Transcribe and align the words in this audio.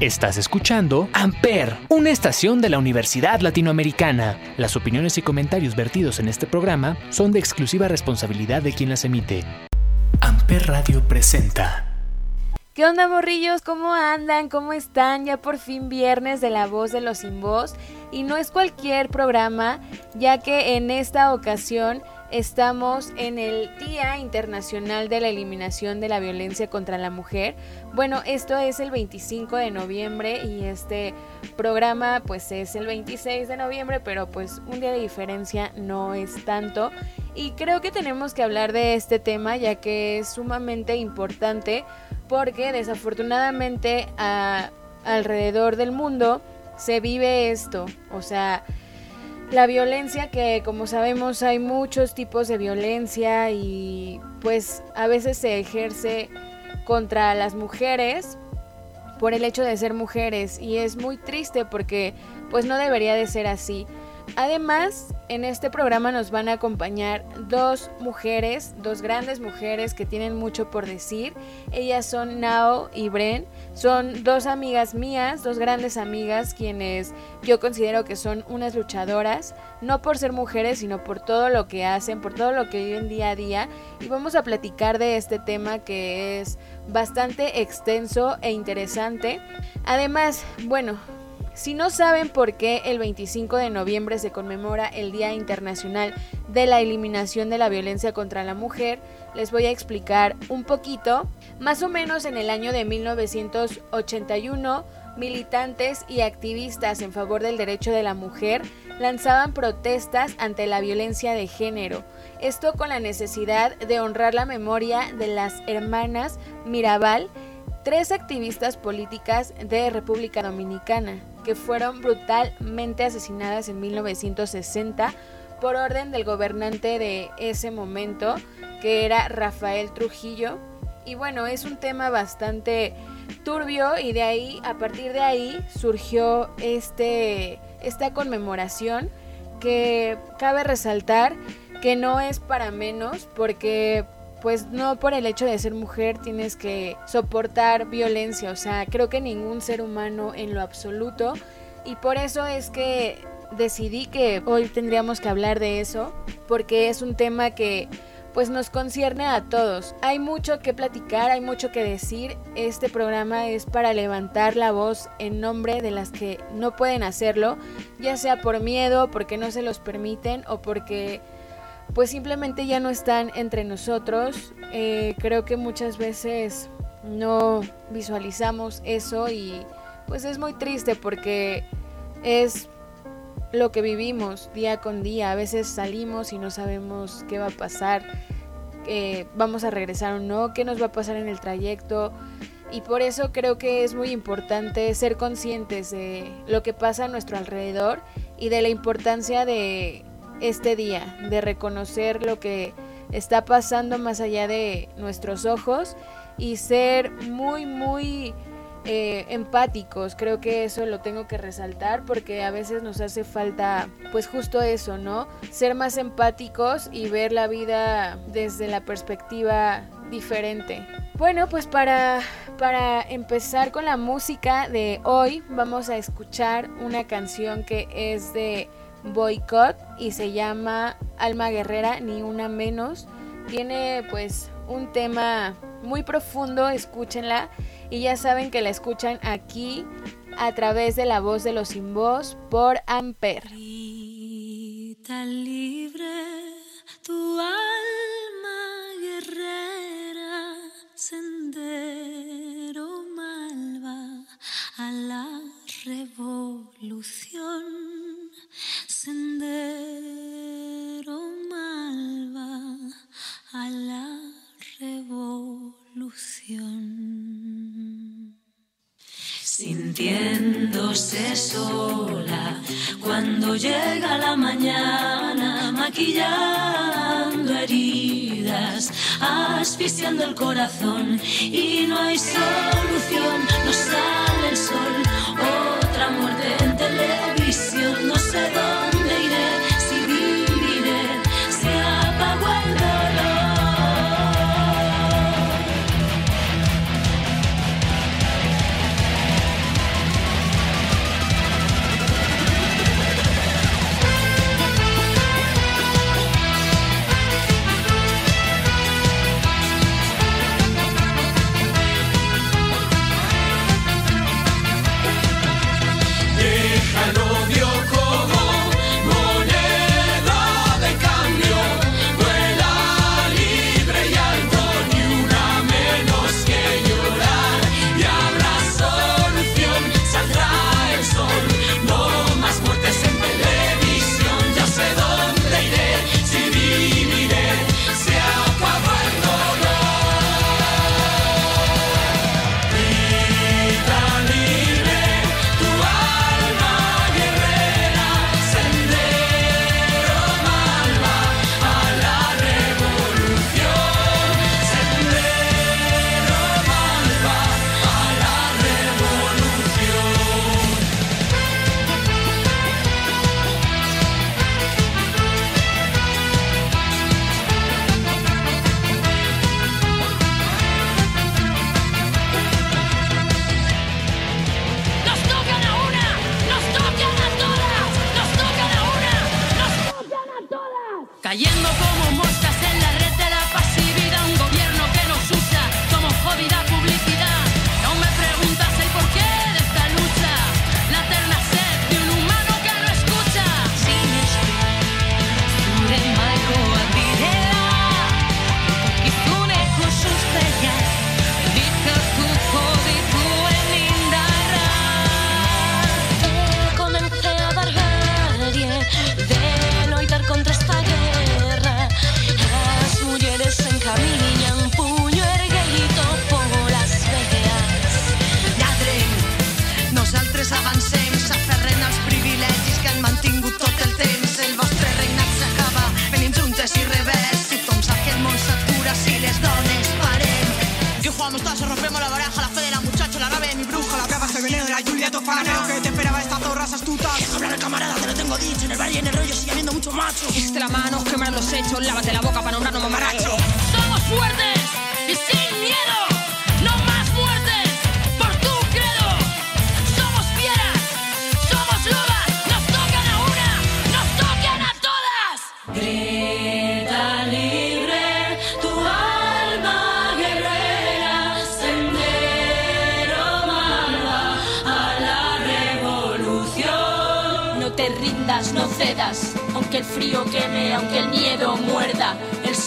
Estás 0.00 0.38
escuchando 0.38 1.10
Amper, 1.12 1.76
una 1.90 2.08
estación 2.08 2.62
de 2.62 2.70
la 2.70 2.78
Universidad 2.78 3.40
Latinoamericana. 3.40 4.38
Las 4.56 4.74
opiniones 4.74 5.18
y 5.18 5.22
comentarios 5.22 5.76
vertidos 5.76 6.20
en 6.20 6.28
este 6.28 6.46
programa 6.46 6.96
son 7.10 7.32
de 7.32 7.38
exclusiva 7.38 7.86
responsabilidad 7.86 8.62
de 8.62 8.72
quien 8.72 8.88
las 8.88 9.04
emite. 9.04 9.44
Amper 10.22 10.68
Radio 10.68 11.06
presenta. 11.06 11.84
¿Qué 12.72 12.86
onda, 12.86 13.08
morrillos? 13.08 13.60
¿Cómo 13.60 13.92
andan? 13.92 14.48
¿Cómo 14.48 14.72
están? 14.72 15.26
Ya 15.26 15.42
por 15.42 15.58
fin 15.58 15.90
viernes 15.90 16.40
de 16.40 16.48
la 16.48 16.66
voz 16.66 16.92
de 16.92 17.02
los 17.02 17.18
sin 17.18 17.42
voz. 17.42 17.74
Y 18.10 18.22
no 18.22 18.38
es 18.38 18.50
cualquier 18.50 19.10
programa, 19.10 19.80
ya 20.14 20.38
que 20.38 20.76
en 20.76 20.90
esta 20.90 21.34
ocasión 21.34 22.02
Estamos 22.30 23.12
en 23.16 23.40
el 23.40 23.76
Día 23.78 24.16
Internacional 24.18 25.08
de 25.08 25.18
la 25.18 25.26
Eliminación 25.26 25.98
de 25.98 26.08
la 26.08 26.20
Violencia 26.20 26.70
contra 26.70 26.96
la 26.96 27.10
Mujer. 27.10 27.56
Bueno, 27.92 28.22
esto 28.24 28.56
es 28.56 28.78
el 28.78 28.92
25 28.92 29.56
de 29.56 29.72
noviembre 29.72 30.44
y 30.44 30.64
este 30.64 31.12
programa 31.56 32.22
pues 32.24 32.52
es 32.52 32.76
el 32.76 32.86
26 32.86 33.48
de 33.48 33.56
noviembre, 33.56 33.98
pero 33.98 34.30
pues 34.30 34.62
un 34.68 34.78
día 34.78 34.92
de 34.92 35.00
diferencia 35.00 35.72
no 35.74 36.14
es 36.14 36.44
tanto. 36.44 36.92
Y 37.34 37.50
creo 37.52 37.80
que 37.80 37.90
tenemos 37.90 38.32
que 38.32 38.44
hablar 38.44 38.72
de 38.72 38.94
este 38.94 39.18
tema 39.18 39.56
ya 39.56 39.74
que 39.74 40.20
es 40.20 40.28
sumamente 40.28 40.94
importante 40.94 41.84
porque 42.28 42.70
desafortunadamente 42.70 44.06
alrededor 45.04 45.74
del 45.74 45.90
mundo 45.90 46.40
se 46.76 47.00
vive 47.00 47.50
esto. 47.50 47.86
O 48.12 48.22
sea, 48.22 48.64
la 49.50 49.66
violencia 49.66 50.30
que 50.30 50.62
como 50.64 50.86
sabemos 50.86 51.42
hay 51.42 51.58
muchos 51.58 52.14
tipos 52.14 52.46
de 52.46 52.56
violencia 52.56 53.50
y 53.50 54.20
pues 54.40 54.82
a 54.94 55.08
veces 55.08 55.38
se 55.38 55.58
ejerce 55.58 56.30
contra 56.84 57.34
las 57.34 57.54
mujeres 57.54 58.38
por 59.18 59.34
el 59.34 59.44
hecho 59.44 59.64
de 59.64 59.76
ser 59.76 59.92
mujeres 59.92 60.58
y 60.60 60.78
es 60.78 60.96
muy 60.96 61.16
triste 61.16 61.64
porque 61.64 62.14
pues 62.50 62.64
no 62.64 62.78
debería 62.78 63.14
de 63.14 63.26
ser 63.26 63.46
así. 63.46 63.86
Además, 64.36 65.14
en 65.28 65.44
este 65.44 65.70
programa 65.70 66.12
nos 66.12 66.30
van 66.30 66.48
a 66.48 66.54
acompañar 66.54 67.24
dos 67.48 67.90
mujeres, 68.00 68.74
dos 68.78 69.02
grandes 69.02 69.40
mujeres 69.40 69.94
que 69.94 70.06
tienen 70.06 70.36
mucho 70.36 70.70
por 70.70 70.86
decir. 70.86 71.34
Ellas 71.72 72.06
son 72.06 72.40
Nao 72.40 72.90
y 72.94 73.08
Bren. 73.08 73.46
Son 73.74 74.24
dos 74.24 74.46
amigas 74.46 74.94
mías, 74.94 75.42
dos 75.42 75.58
grandes 75.58 75.96
amigas, 75.96 76.54
quienes 76.54 77.14
yo 77.42 77.60
considero 77.60 78.04
que 78.04 78.16
son 78.16 78.44
unas 78.48 78.74
luchadoras, 78.74 79.54
no 79.80 80.02
por 80.02 80.18
ser 80.18 80.32
mujeres, 80.32 80.80
sino 80.80 81.04
por 81.04 81.20
todo 81.20 81.48
lo 81.48 81.68
que 81.68 81.84
hacen, 81.84 82.20
por 82.20 82.34
todo 82.34 82.52
lo 82.52 82.68
que 82.68 82.84
viven 82.84 83.08
día 83.08 83.30
a 83.30 83.36
día. 83.36 83.68
Y 84.00 84.08
vamos 84.08 84.34
a 84.34 84.42
platicar 84.42 84.98
de 84.98 85.16
este 85.16 85.38
tema 85.38 85.80
que 85.80 86.40
es 86.40 86.58
bastante 86.88 87.60
extenso 87.60 88.36
e 88.42 88.50
interesante. 88.50 89.40
Además, 89.84 90.44
bueno, 90.64 90.98
si 91.60 91.74
no 91.74 91.90
saben 91.90 92.30
por 92.30 92.54
qué 92.54 92.80
el 92.86 92.98
25 92.98 93.58
de 93.58 93.68
noviembre 93.68 94.18
se 94.18 94.32
conmemora 94.32 94.88
el 94.88 95.12
Día 95.12 95.34
Internacional 95.34 96.14
de 96.48 96.64
la 96.64 96.80
Eliminación 96.80 97.50
de 97.50 97.58
la 97.58 97.68
Violencia 97.68 98.14
contra 98.14 98.44
la 98.44 98.54
Mujer, 98.54 98.98
les 99.34 99.50
voy 99.50 99.66
a 99.66 99.70
explicar 99.70 100.36
un 100.48 100.64
poquito. 100.64 101.28
Más 101.58 101.82
o 101.82 101.90
menos 101.90 102.24
en 102.24 102.38
el 102.38 102.48
año 102.48 102.72
de 102.72 102.86
1981, 102.86 104.84
militantes 105.18 106.06
y 106.08 106.22
activistas 106.22 107.02
en 107.02 107.12
favor 107.12 107.42
del 107.42 107.58
derecho 107.58 107.90
de 107.90 108.04
la 108.04 108.14
mujer 108.14 108.62
lanzaban 108.98 109.52
protestas 109.52 110.36
ante 110.38 110.66
la 110.66 110.80
violencia 110.80 111.34
de 111.34 111.46
género. 111.46 112.04
Esto 112.40 112.72
con 112.72 112.88
la 112.88 113.00
necesidad 113.00 113.76
de 113.76 114.00
honrar 114.00 114.32
la 114.32 114.46
memoria 114.46 115.12
de 115.18 115.26
las 115.26 115.60
hermanas 115.66 116.38
Mirabal, 116.64 117.28
tres 117.84 118.12
activistas 118.12 118.78
políticas 118.78 119.52
de 119.62 119.90
República 119.90 120.42
Dominicana 120.42 121.20
que 121.42 121.54
fueron 121.54 122.00
brutalmente 122.00 123.04
asesinadas 123.04 123.68
en 123.68 123.80
1960 123.80 125.12
por 125.60 125.76
orden 125.76 126.10
del 126.10 126.24
gobernante 126.24 126.98
de 126.98 127.30
ese 127.38 127.70
momento, 127.70 128.34
que 128.80 129.04
era 129.04 129.28
Rafael 129.28 129.92
Trujillo. 129.92 130.58
Y 131.04 131.14
bueno, 131.14 131.46
es 131.46 131.64
un 131.64 131.76
tema 131.76 132.10
bastante 132.10 132.94
turbio 133.44 133.98
y 133.98 134.12
de 134.12 134.22
ahí, 134.22 134.60
a 134.64 134.78
partir 134.78 135.12
de 135.12 135.20
ahí, 135.20 135.64
surgió 135.76 136.50
este, 136.58 137.58
esta 137.82 138.12
conmemoración 138.12 139.10
que 139.60 140.18
cabe 140.38 140.64
resaltar 140.64 141.34
que 141.82 141.96
no 141.96 142.20
es 142.20 142.40
para 142.40 142.70
menos 142.70 143.28
porque 143.34 144.04
pues 144.40 144.66
no 144.66 144.98
por 144.98 145.14
el 145.14 145.26
hecho 145.26 145.46
de 145.46 145.58
ser 145.58 145.74
mujer 145.74 146.18
tienes 146.18 146.56
que 146.56 146.96
soportar 147.06 147.86
violencia, 147.86 148.50
o 148.50 148.56
sea, 148.56 148.86
creo 148.86 149.08
que 149.08 149.20
ningún 149.20 149.60
ser 149.60 149.82
humano 149.82 150.32
en 150.34 150.54
lo 150.54 150.60
absoluto 150.60 151.34
y 151.84 151.96
por 151.96 152.16
eso 152.16 152.46
es 152.46 152.70
que 152.70 153.18
decidí 153.56 154.06
que 154.06 154.42
hoy 154.46 154.68
tendríamos 154.68 155.20
que 155.20 155.28
hablar 155.28 155.60
de 155.60 155.80
eso 155.80 156.12
porque 156.46 156.88
es 156.88 157.02
un 157.02 157.14
tema 157.14 157.50
que 157.50 157.88
pues 158.32 158.48
nos 158.48 158.70
concierne 158.70 159.26
a 159.26 159.42
todos. 159.48 159.94
Hay 160.02 160.18
mucho 160.18 160.60
que 160.60 160.74
platicar, 160.74 161.30
hay 161.30 161.40
mucho 161.40 161.72
que 161.72 161.82
decir. 161.82 162.36
Este 162.54 162.88
programa 162.88 163.48
es 163.48 163.66
para 163.66 163.92
levantar 163.92 164.56
la 164.56 164.72
voz 164.72 165.08
en 165.18 165.40
nombre 165.40 165.82
de 165.82 165.90
las 165.90 166.10
que 166.10 166.38
no 166.54 166.76
pueden 166.76 167.02
hacerlo, 167.02 167.56
ya 167.98 168.16
sea 168.16 168.40
por 168.40 168.60
miedo, 168.60 169.10
porque 169.10 169.36
no 169.36 169.50
se 169.50 169.62
los 169.62 169.80
permiten 169.80 170.44
o 170.46 170.62
porque 170.62 171.20
pues 171.94 172.10
simplemente 172.10 172.66
ya 172.66 172.80
no 172.80 172.90
están 172.90 173.30
entre 173.34 173.64
nosotros. 173.64 174.52
Eh, 174.72 175.14
creo 175.18 175.44
que 175.44 175.56
muchas 175.56 175.98
veces 175.98 176.68
no 177.04 177.62
visualizamos 177.90 178.82
eso 178.84 179.28
y 179.28 179.62
pues 180.06 180.24
es 180.24 180.38
muy 180.38 180.52
triste 180.54 180.94
porque 180.96 181.64
es 182.22 182.68
lo 183.52 183.72
que 183.72 183.82
vivimos 183.82 184.50
día 184.54 184.80
con 184.80 185.02
día. 185.02 185.32
A 185.32 185.34
veces 185.34 185.66
salimos 185.66 186.32
y 186.32 186.38
no 186.38 186.50
sabemos 186.50 187.24
qué 187.28 187.38
va 187.38 187.46
a 187.46 187.50
pasar, 187.50 188.04
eh, 188.86 189.26
vamos 189.34 189.64
a 189.64 189.70
regresar 189.70 190.14
o 190.14 190.20
no, 190.20 190.52
qué 190.54 190.64
nos 190.64 190.80
va 190.80 190.86
a 190.86 190.92
pasar 190.92 191.16
en 191.16 191.28
el 191.28 191.40
trayecto. 191.40 192.12
Y 192.72 192.82
por 192.82 193.02
eso 193.02 193.32
creo 193.32 193.58
que 193.58 193.82
es 193.82 193.94
muy 193.94 194.10
importante 194.10 194.94
ser 194.94 195.16
conscientes 195.16 195.90
de 195.90 196.30
lo 196.46 196.62
que 196.62 196.72
pasa 196.72 197.06
a 197.06 197.08
nuestro 197.08 197.36
alrededor 197.36 198.00
y 198.38 198.48
de 198.48 198.62
la 198.62 198.68
importancia 198.68 199.44
de 199.44 200.04
este 200.40 200.76
día, 200.76 201.18
de 201.28 201.40
reconocer 201.40 202.24
lo 202.24 202.40
que 202.40 202.72
está 203.12 203.44
pasando 203.44 203.98
más 203.98 204.20
allá 204.20 204.46
de 204.48 204.88
nuestros 204.96 205.44
ojos 205.44 205.96
y 206.38 206.56
ser 206.56 207.10
muy, 207.10 207.66
muy 207.66 208.34
eh, 208.84 209.26
empáticos. 209.28 210.14
Creo 210.16 210.40
que 210.40 210.64
eso 210.64 210.86
lo 210.86 211.00
tengo 211.00 211.26
que 211.28 211.36
resaltar 211.36 212.04
porque 212.04 212.42
a 212.44 212.50
veces 212.50 212.82
nos 212.82 213.00
hace 213.00 213.24
falta, 213.24 213.88
pues 214.10 214.26
justo 214.26 214.62
eso, 214.62 214.96
¿no? 214.96 215.28
Ser 215.50 215.74
más 215.74 215.98
empáticos 215.98 216.88
y 216.90 217.08
ver 217.08 217.32
la 217.32 217.46
vida 217.46 218.18
desde 218.28 218.68
la 218.68 218.80
perspectiva 218.84 219.82
diferente. 220.10 220.86
Bueno, 221.14 221.46
pues 221.50 221.66
para, 221.66 222.20
para 222.58 223.02
empezar 223.02 223.70
con 223.70 223.84
la 223.84 223.98
música 223.98 224.70
de 224.70 225.02
hoy, 225.04 225.42
vamos 225.50 225.90
a 225.90 225.98
escuchar 225.98 226.70
una 226.80 227.06
canción 227.06 227.62
que 227.64 227.86
es 227.92 228.32
de 228.32 228.70
Boycott 229.04 229.76
y 229.98 230.12
se 230.12 230.32
llama 230.32 230.96
Alma 231.18 231.50
Guerrera, 231.50 232.00
ni 232.00 232.22
una 232.22 232.48
menos. 232.48 233.06
Tiene 233.48 234.06
pues 234.10 234.50
un 234.68 234.92
tema 234.92 235.54
muy 235.82 236.02
profundo, 236.02 236.68
escúchenla 236.68 237.48
y 237.90 238.02
ya 238.02 238.16
saben 238.16 238.50
que 238.50 238.62
la 238.62 238.70
escuchan 238.70 239.20
aquí 239.22 239.84
a 240.36 240.52
través 240.54 240.96
de 240.96 241.06
la 241.06 241.20
voz 241.20 241.44
de 241.44 241.52
los 241.52 241.68
sin 241.68 241.94
voz 241.94 242.36
por 242.50 242.80
Amper. 242.86 243.44
libre 245.26 246.04
tu 247.02 247.40
alma 247.40 248.60
guerrera, 249.00 250.54
sendero 250.94 253.02
malva 253.16 254.24
a 254.78 254.92
la 254.92 255.40
revolución 255.84 257.64
sendero 259.02 260.10
malva 261.48 262.52
a 263.52 263.64
la 263.70 264.06
revolución. 264.78 265.24
Sintiéndose 269.42 271.34
sola 271.34 272.60
cuando 273.00 273.56
llega 273.56 274.18
la 274.18 274.36
mañana, 274.36 275.72
maquillando 275.72 277.56
heridas, 277.56 278.92
asfixiando 279.18 280.24
el 280.24 280.34
corazón 280.34 281.18
y 281.40 281.86
no 281.88 281.96
hay 281.98 282.18
solución, 282.18 283.38
no 283.64 283.72
sale 283.72 284.48
el 284.50 284.56
sol, 284.58 284.89
televisión, 287.50 288.06
no 288.06 288.14
sé 288.16 288.48
dónde. 288.50 288.99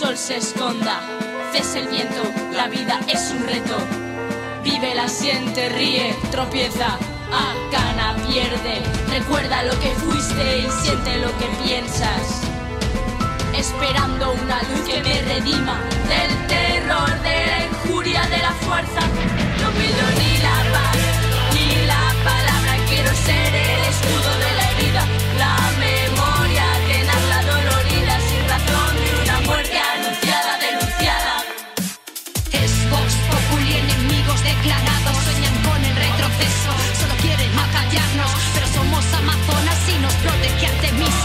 Sol 0.04 0.18
se 0.18 0.38
esconda, 0.38 1.00
cese 1.54 1.80
el 1.80 1.88
viento, 1.88 2.24
la 2.52 2.68
vida 2.68 3.00
es 3.08 3.32
un 3.32 3.46
reto. 3.48 3.78
Vive 4.62 4.94
la 4.96 5.08
siente, 5.08 5.70
ríe, 5.70 6.14
tropieza, 6.30 6.98
a 7.32 7.44
gana, 7.72 8.16
pierde. 8.28 8.82
Recuerda 9.10 9.64
lo 9.64 9.80
que 9.80 9.92
fuiste 10.04 10.60
y 10.60 10.68
siente 10.82 11.18
lo 11.20 11.30
que 11.38 11.46
piensas. 11.64 12.42
Esperando 13.56 14.34
una 14.34 14.62
luz 14.64 14.82
que 14.88 15.02
me 15.04 15.22
redima 15.22 15.80
del 16.12 16.32
terror, 16.48 17.12
de 17.22 17.48
la 17.52 17.66
injuria, 17.66 18.22
de 18.24 18.40
la 18.40 18.54
fuerza. 18.66 19.02
No 19.62 19.70
pido 19.80 20.04
ni 20.20 20.32
la 20.48 20.58
paz, 20.74 20.98
ni 21.54 21.86
la 21.86 22.04
palabra, 22.30 22.74
quiero 22.90 23.12
ser 23.28 23.56
el 23.56 23.82
escudo 23.94 24.32
de 24.40 24.43
nos 40.64 41.10
protege 41.10 41.22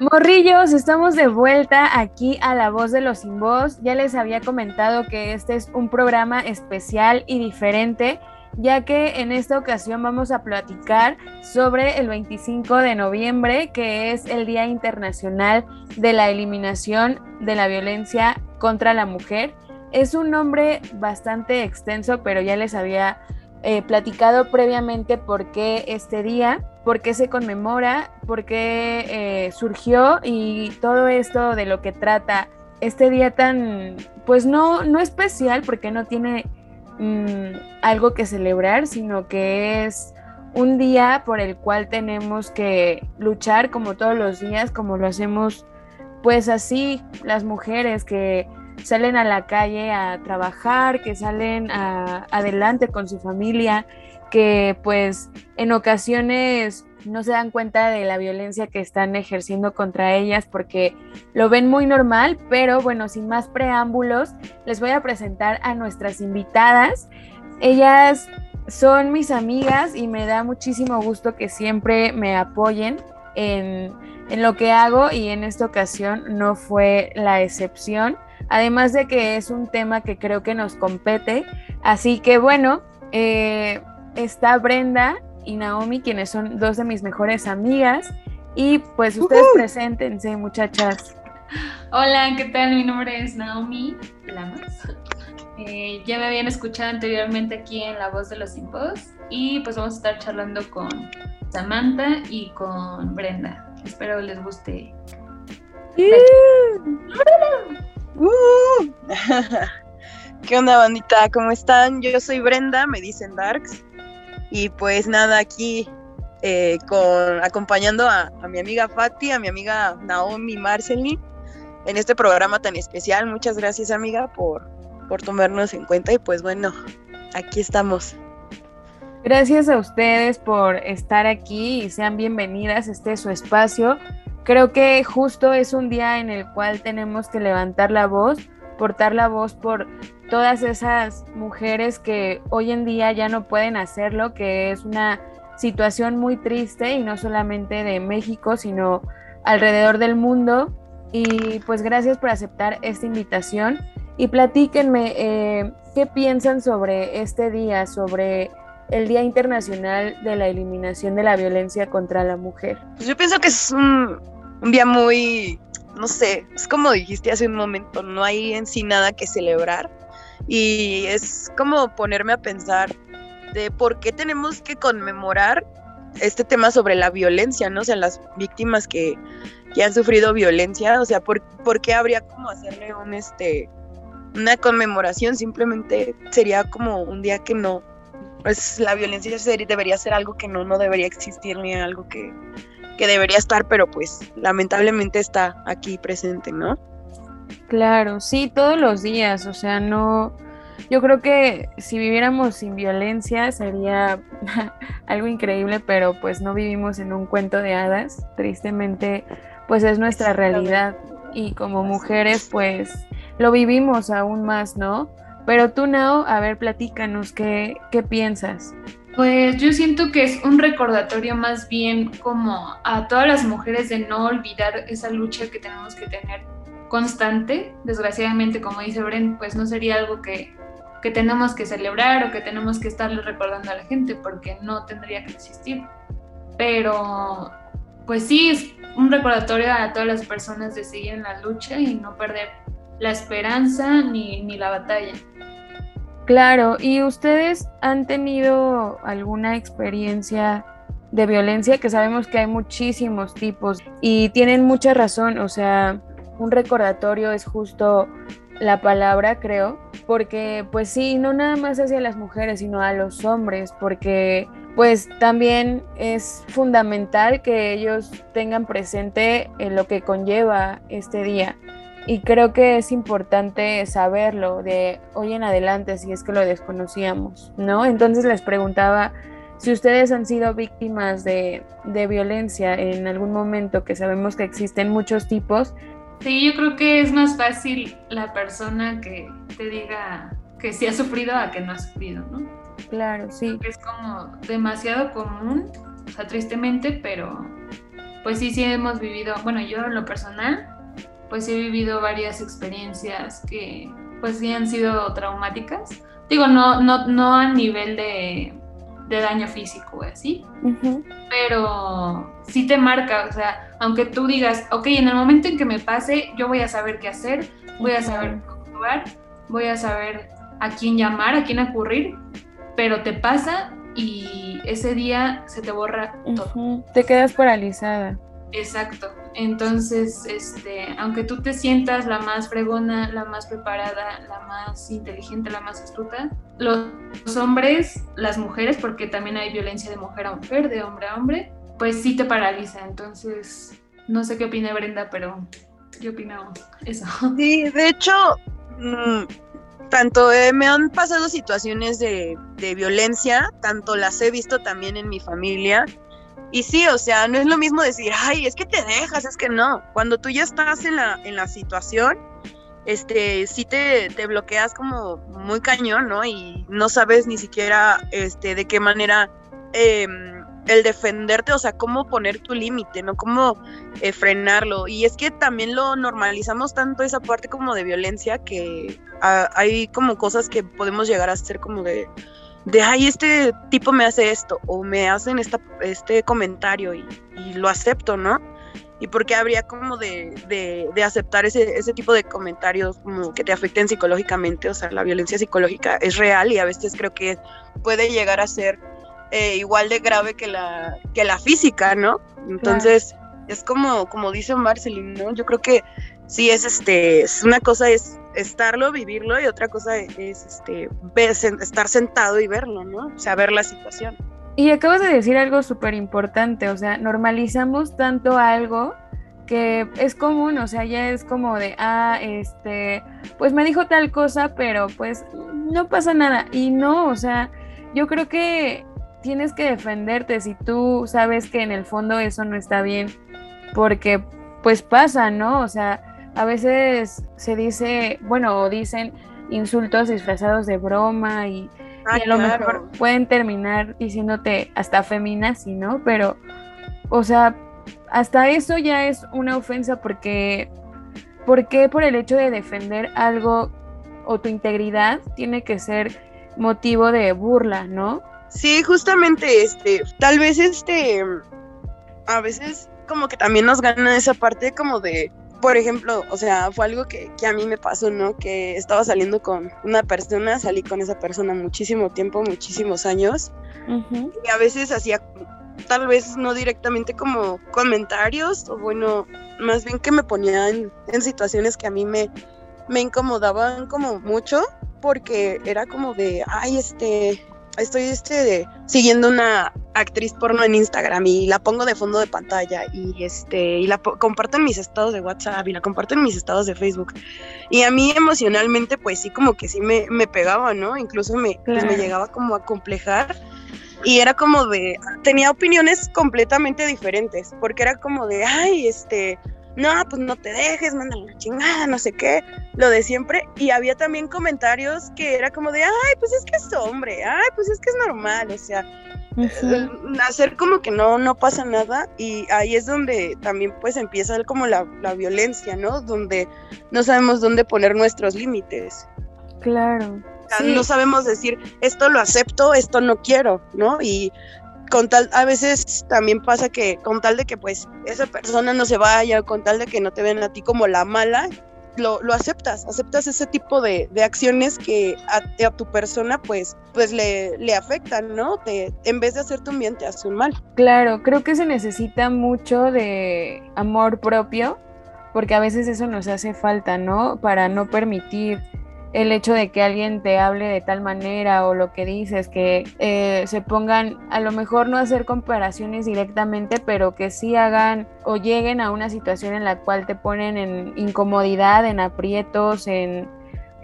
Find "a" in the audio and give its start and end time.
2.40-2.54, 10.30-10.44, 49.16-49.24, 49.92-50.20, 51.70-52.26, 64.90-65.00, 65.62-65.74, 99.94-99.96, 118.08-118.32, 118.42-118.48, 119.30-119.38, 129.68-129.76, 172.32-172.38, 216.26-216.40, 222.84-223.08, 233.72-233.74, 239.72-239.92, 262.82-262.92, 291.34-291.50, 307.34-307.52, 316.60-316.68, 317.92-318.02, 319.64-319.76, 320.60-320.70, 321.34-321.44, 340.26-340.36, 341.08-341.16, 381.28-381.34, 396.58-396.64, 398.40-398.48, 436.34-436.44, 442.06-442.18, 462.26-462.40, 467.46-467.52, 474.50-474.58, 481.86-481.90, 497.82-497.90, 502.54-502.64, 535.32-535.44, 540.42-540.52, 545.28-545.66, 545.66-545.70, 555.54-555.60, 564.30-564.40, 568.80-568.90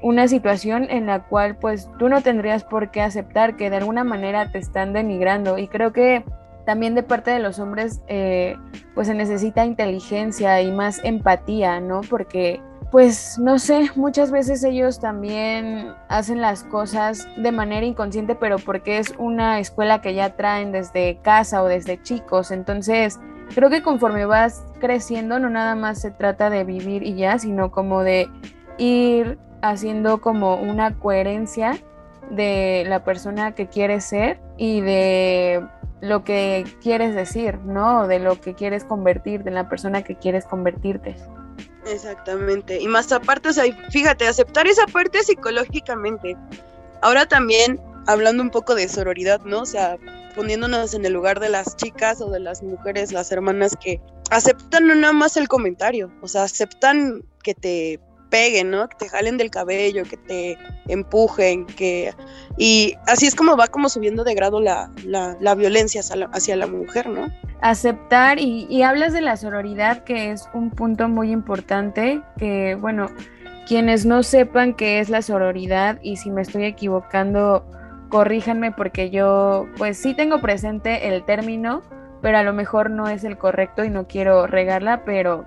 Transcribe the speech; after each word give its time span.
una 0.03 0.29
situación 0.29 0.87
en 0.91 1.07
la 1.07 1.25
cual 1.25 1.57
pues 1.57 1.89
tú 1.99 2.11
no 2.11 2.21
tendrías 2.21 2.63
por 2.63 2.91
qué 2.91 3.01
aceptar 3.01 3.57
que 3.57 3.71
de 3.71 3.77
alguna 3.77 4.05
manera 4.05 4.53
te 4.53 4.59
están 4.59 4.93
denigrando 4.93 5.57
y 5.57 5.67
creo 5.67 5.95
que 5.95 6.25
también 6.67 6.95
de 6.95 7.03
parte 7.03 7.31
de 7.31 7.39
los 7.39 7.59
hombres 7.59 8.03
eh, 8.07 8.57
pues 8.95 9.07
se 9.07 9.15
necesita 9.15 9.65
inteligencia 9.65 10.61
y 10.61 10.73
más 10.73 11.01
empatía, 11.05 11.81
¿no? 11.81 12.03
Porque 12.03 12.61
pues 12.95 13.41
no 13.41 13.59
sé, 13.59 13.91
muchas 13.97 14.31
veces 14.31 14.63
ellos 14.63 15.01
también 15.01 15.93
hacen 16.07 16.41
las 16.41 16.63
cosas 16.63 17.27
de 17.37 17.51
manera 17.51 17.85
inconsciente, 17.85 18.37
pero 18.37 18.61
porque 18.61 18.99
es 18.99 19.13
una 19.19 19.59
escuela 19.59 20.01
que 20.01 20.15
ya 20.15 20.37
traen 20.37 20.71
desde 20.71 21.19
casa 21.21 21.65
o 21.65 21.67
desde 21.67 22.01
chicos. 22.01 22.53
Entonces, 22.53 23.19
creo 23.53 23.69
que 23.69 23.83
conforme 23.83 24.27
vas 24.27 24.63
creciendo, 24.79 25.41
no 25.41 25.51
nada 25.51 25.75
más 25.75 26.01
se 26.01 26.13
trata 26.13 26.51
de 26.51 26.63
vivir 26.63 27.03
y 27.03 27.17
ya, 27.17 27.37
sino 27.41 27.73
como 27.73 28.05
de 28.05 28.31
ir 28.79 29.39
haciendo 29.61 30.21
como 30.21 30.55
una 30.55 30.97
coherencia 30.97 31.77
de 32.31 32.85
la 32.87 33.03
persona 33.03 33.57
que 33.57 33.67
quieres 33.67 34.05
ser 34.05 34.41
y 34.57 34.83
de 34.83 35.67
lo 36.01 36.23
que 36.23 36.65
quieres 36.81 37.17
decir, 37.17 37.59
¿no? 37.59 38.07
De 38.07 38.21
lo 38.21 38.41
que 38.41 38.55
quieres 38.55 38.85
convertirte, 38.85 39.49
en 39.49 39.57
la 39.57 39.69
persona 39.69 40.03
que 40.03 40.15
quieres 40.15 40.45
convertirte. 40.45 41.17
Exactamente. 41.87 42.81
Y 42.81 42.89
más 42.89 43.11
aparte, 43.13 43.51
o 43.51 43.53
sea, 43.53 43.65
fíjate, 43.91 44.27
aceptar 44.27 44.67
esa 44.67 44.87
parte 44.87 45.23
psicológicamente. 45.23 46.37
Ahora 47.03 47.27
también, 47.27 47.81
hablando 48.07 48.43
un 48.43 48.51
poco 48.51 48.75
de 48.75 48.89
sororidad, 48.89 49.41
¿no? 49.43 49.63
O 49.63 49.67
sea, 49.67 49.99
poniéndonos 50.35 50.95
en 50.95 51.05
el 51.05 51.13
lugar 51.13 51.41
de 51.41 51.49
las 51.49 51.77
chicas 51.77 52.21
o 52.21 52.31
de 52.31 52.41
las 52.41 52.63
mujeres, 52.63 53.13
las 53.13 53.31
hermanas 53.31 53.77
que 53.81 54.01
aceptan 54.31 54.87
no 54.87 54.95
nada 54.95 55.13
más 55.13 55.37
el 55.37 55.49
comentario, 55.49 56.11
o 56.23 56.29
sea, 56.29 56.45
aceptan 56.45 57.23
que 57.43 57.55
te 57.55 58.01
peguen, 58.35 58.73
¿no? 58.73 58.89
Que 58.89 58.97
te 58.97 59.09
jalen 59.09 59.37
del 59.37 59.49
cabello, 59.49 60.03
que 60.03 60.17
te 60.17 60.59
empujen, 60.89 61.67
que... 61.67 62.13
Y 62.59 62.95
así 63.07 63.29
es 63.29 63.37
como 63.37 63.57
va 63.57 63.69
como 63.69 63.89
subiendo 63.89 64.25
de 64.25 64.35
grado 64.35 64.61
la, 64.61 64.91
la, 65.05 65.37
la 65.41 65.55
violencia 65.55 66.01
hacia 66.01 66.17
la, 66.17 66.27
hacia 66.33 66.57
la, 66.57 66.67
mujer, 66.67 67.09
¿no? 67.09 67.29
Aceptar 67.61 68.41
y, 68.41 68.67
y 68.69 68.83
hablas 68.83 69.13
de 69.13 69.21
la 69.21 69.37
sororidad, 69.37 70.03
que 70.03 70.33
es 70.33 70.49
un 70.53 70.71
punto 70.71 71.09
muy 71.09 71.31
importante, 71.31 72.23
que 72.37 72.75
bueno, 72.75 73.07
quienes 73.69 74.05
no 74.05 74.25
sepan 74.25 74.75
qué 74.75 74.99
es 74.99 75.11
la 75.11 75.23
sororidad 75.23 76.01
y 76.03 76.17
si 76.17 76.31
me 76.31 76.43
estoy 76.43 76.65
equivocando, 76.65 77.65
corríjanme 78.09 78.73
porque 78.73 79.11
yo 79.11 79.69
pues 79.77 79.97
sí 79.97 80.13
tengo 80.13 80.41
presente 80.41 81.07
el 81.07 81.25
término, 81.25 81.83
pero 82.25 82.39
a 82.39 82.43
lo 82.43 82.55
mejor 82.55 82.89
no 82.89 83.07
es 83.07 83.23
el 83.23 83.37
correcto 83.37 83.85
y 83.85 83.91
no 83.91 84.07
quiero 84.07 84.47
regarla, 84.47 85.03
pero, 85.05 85.45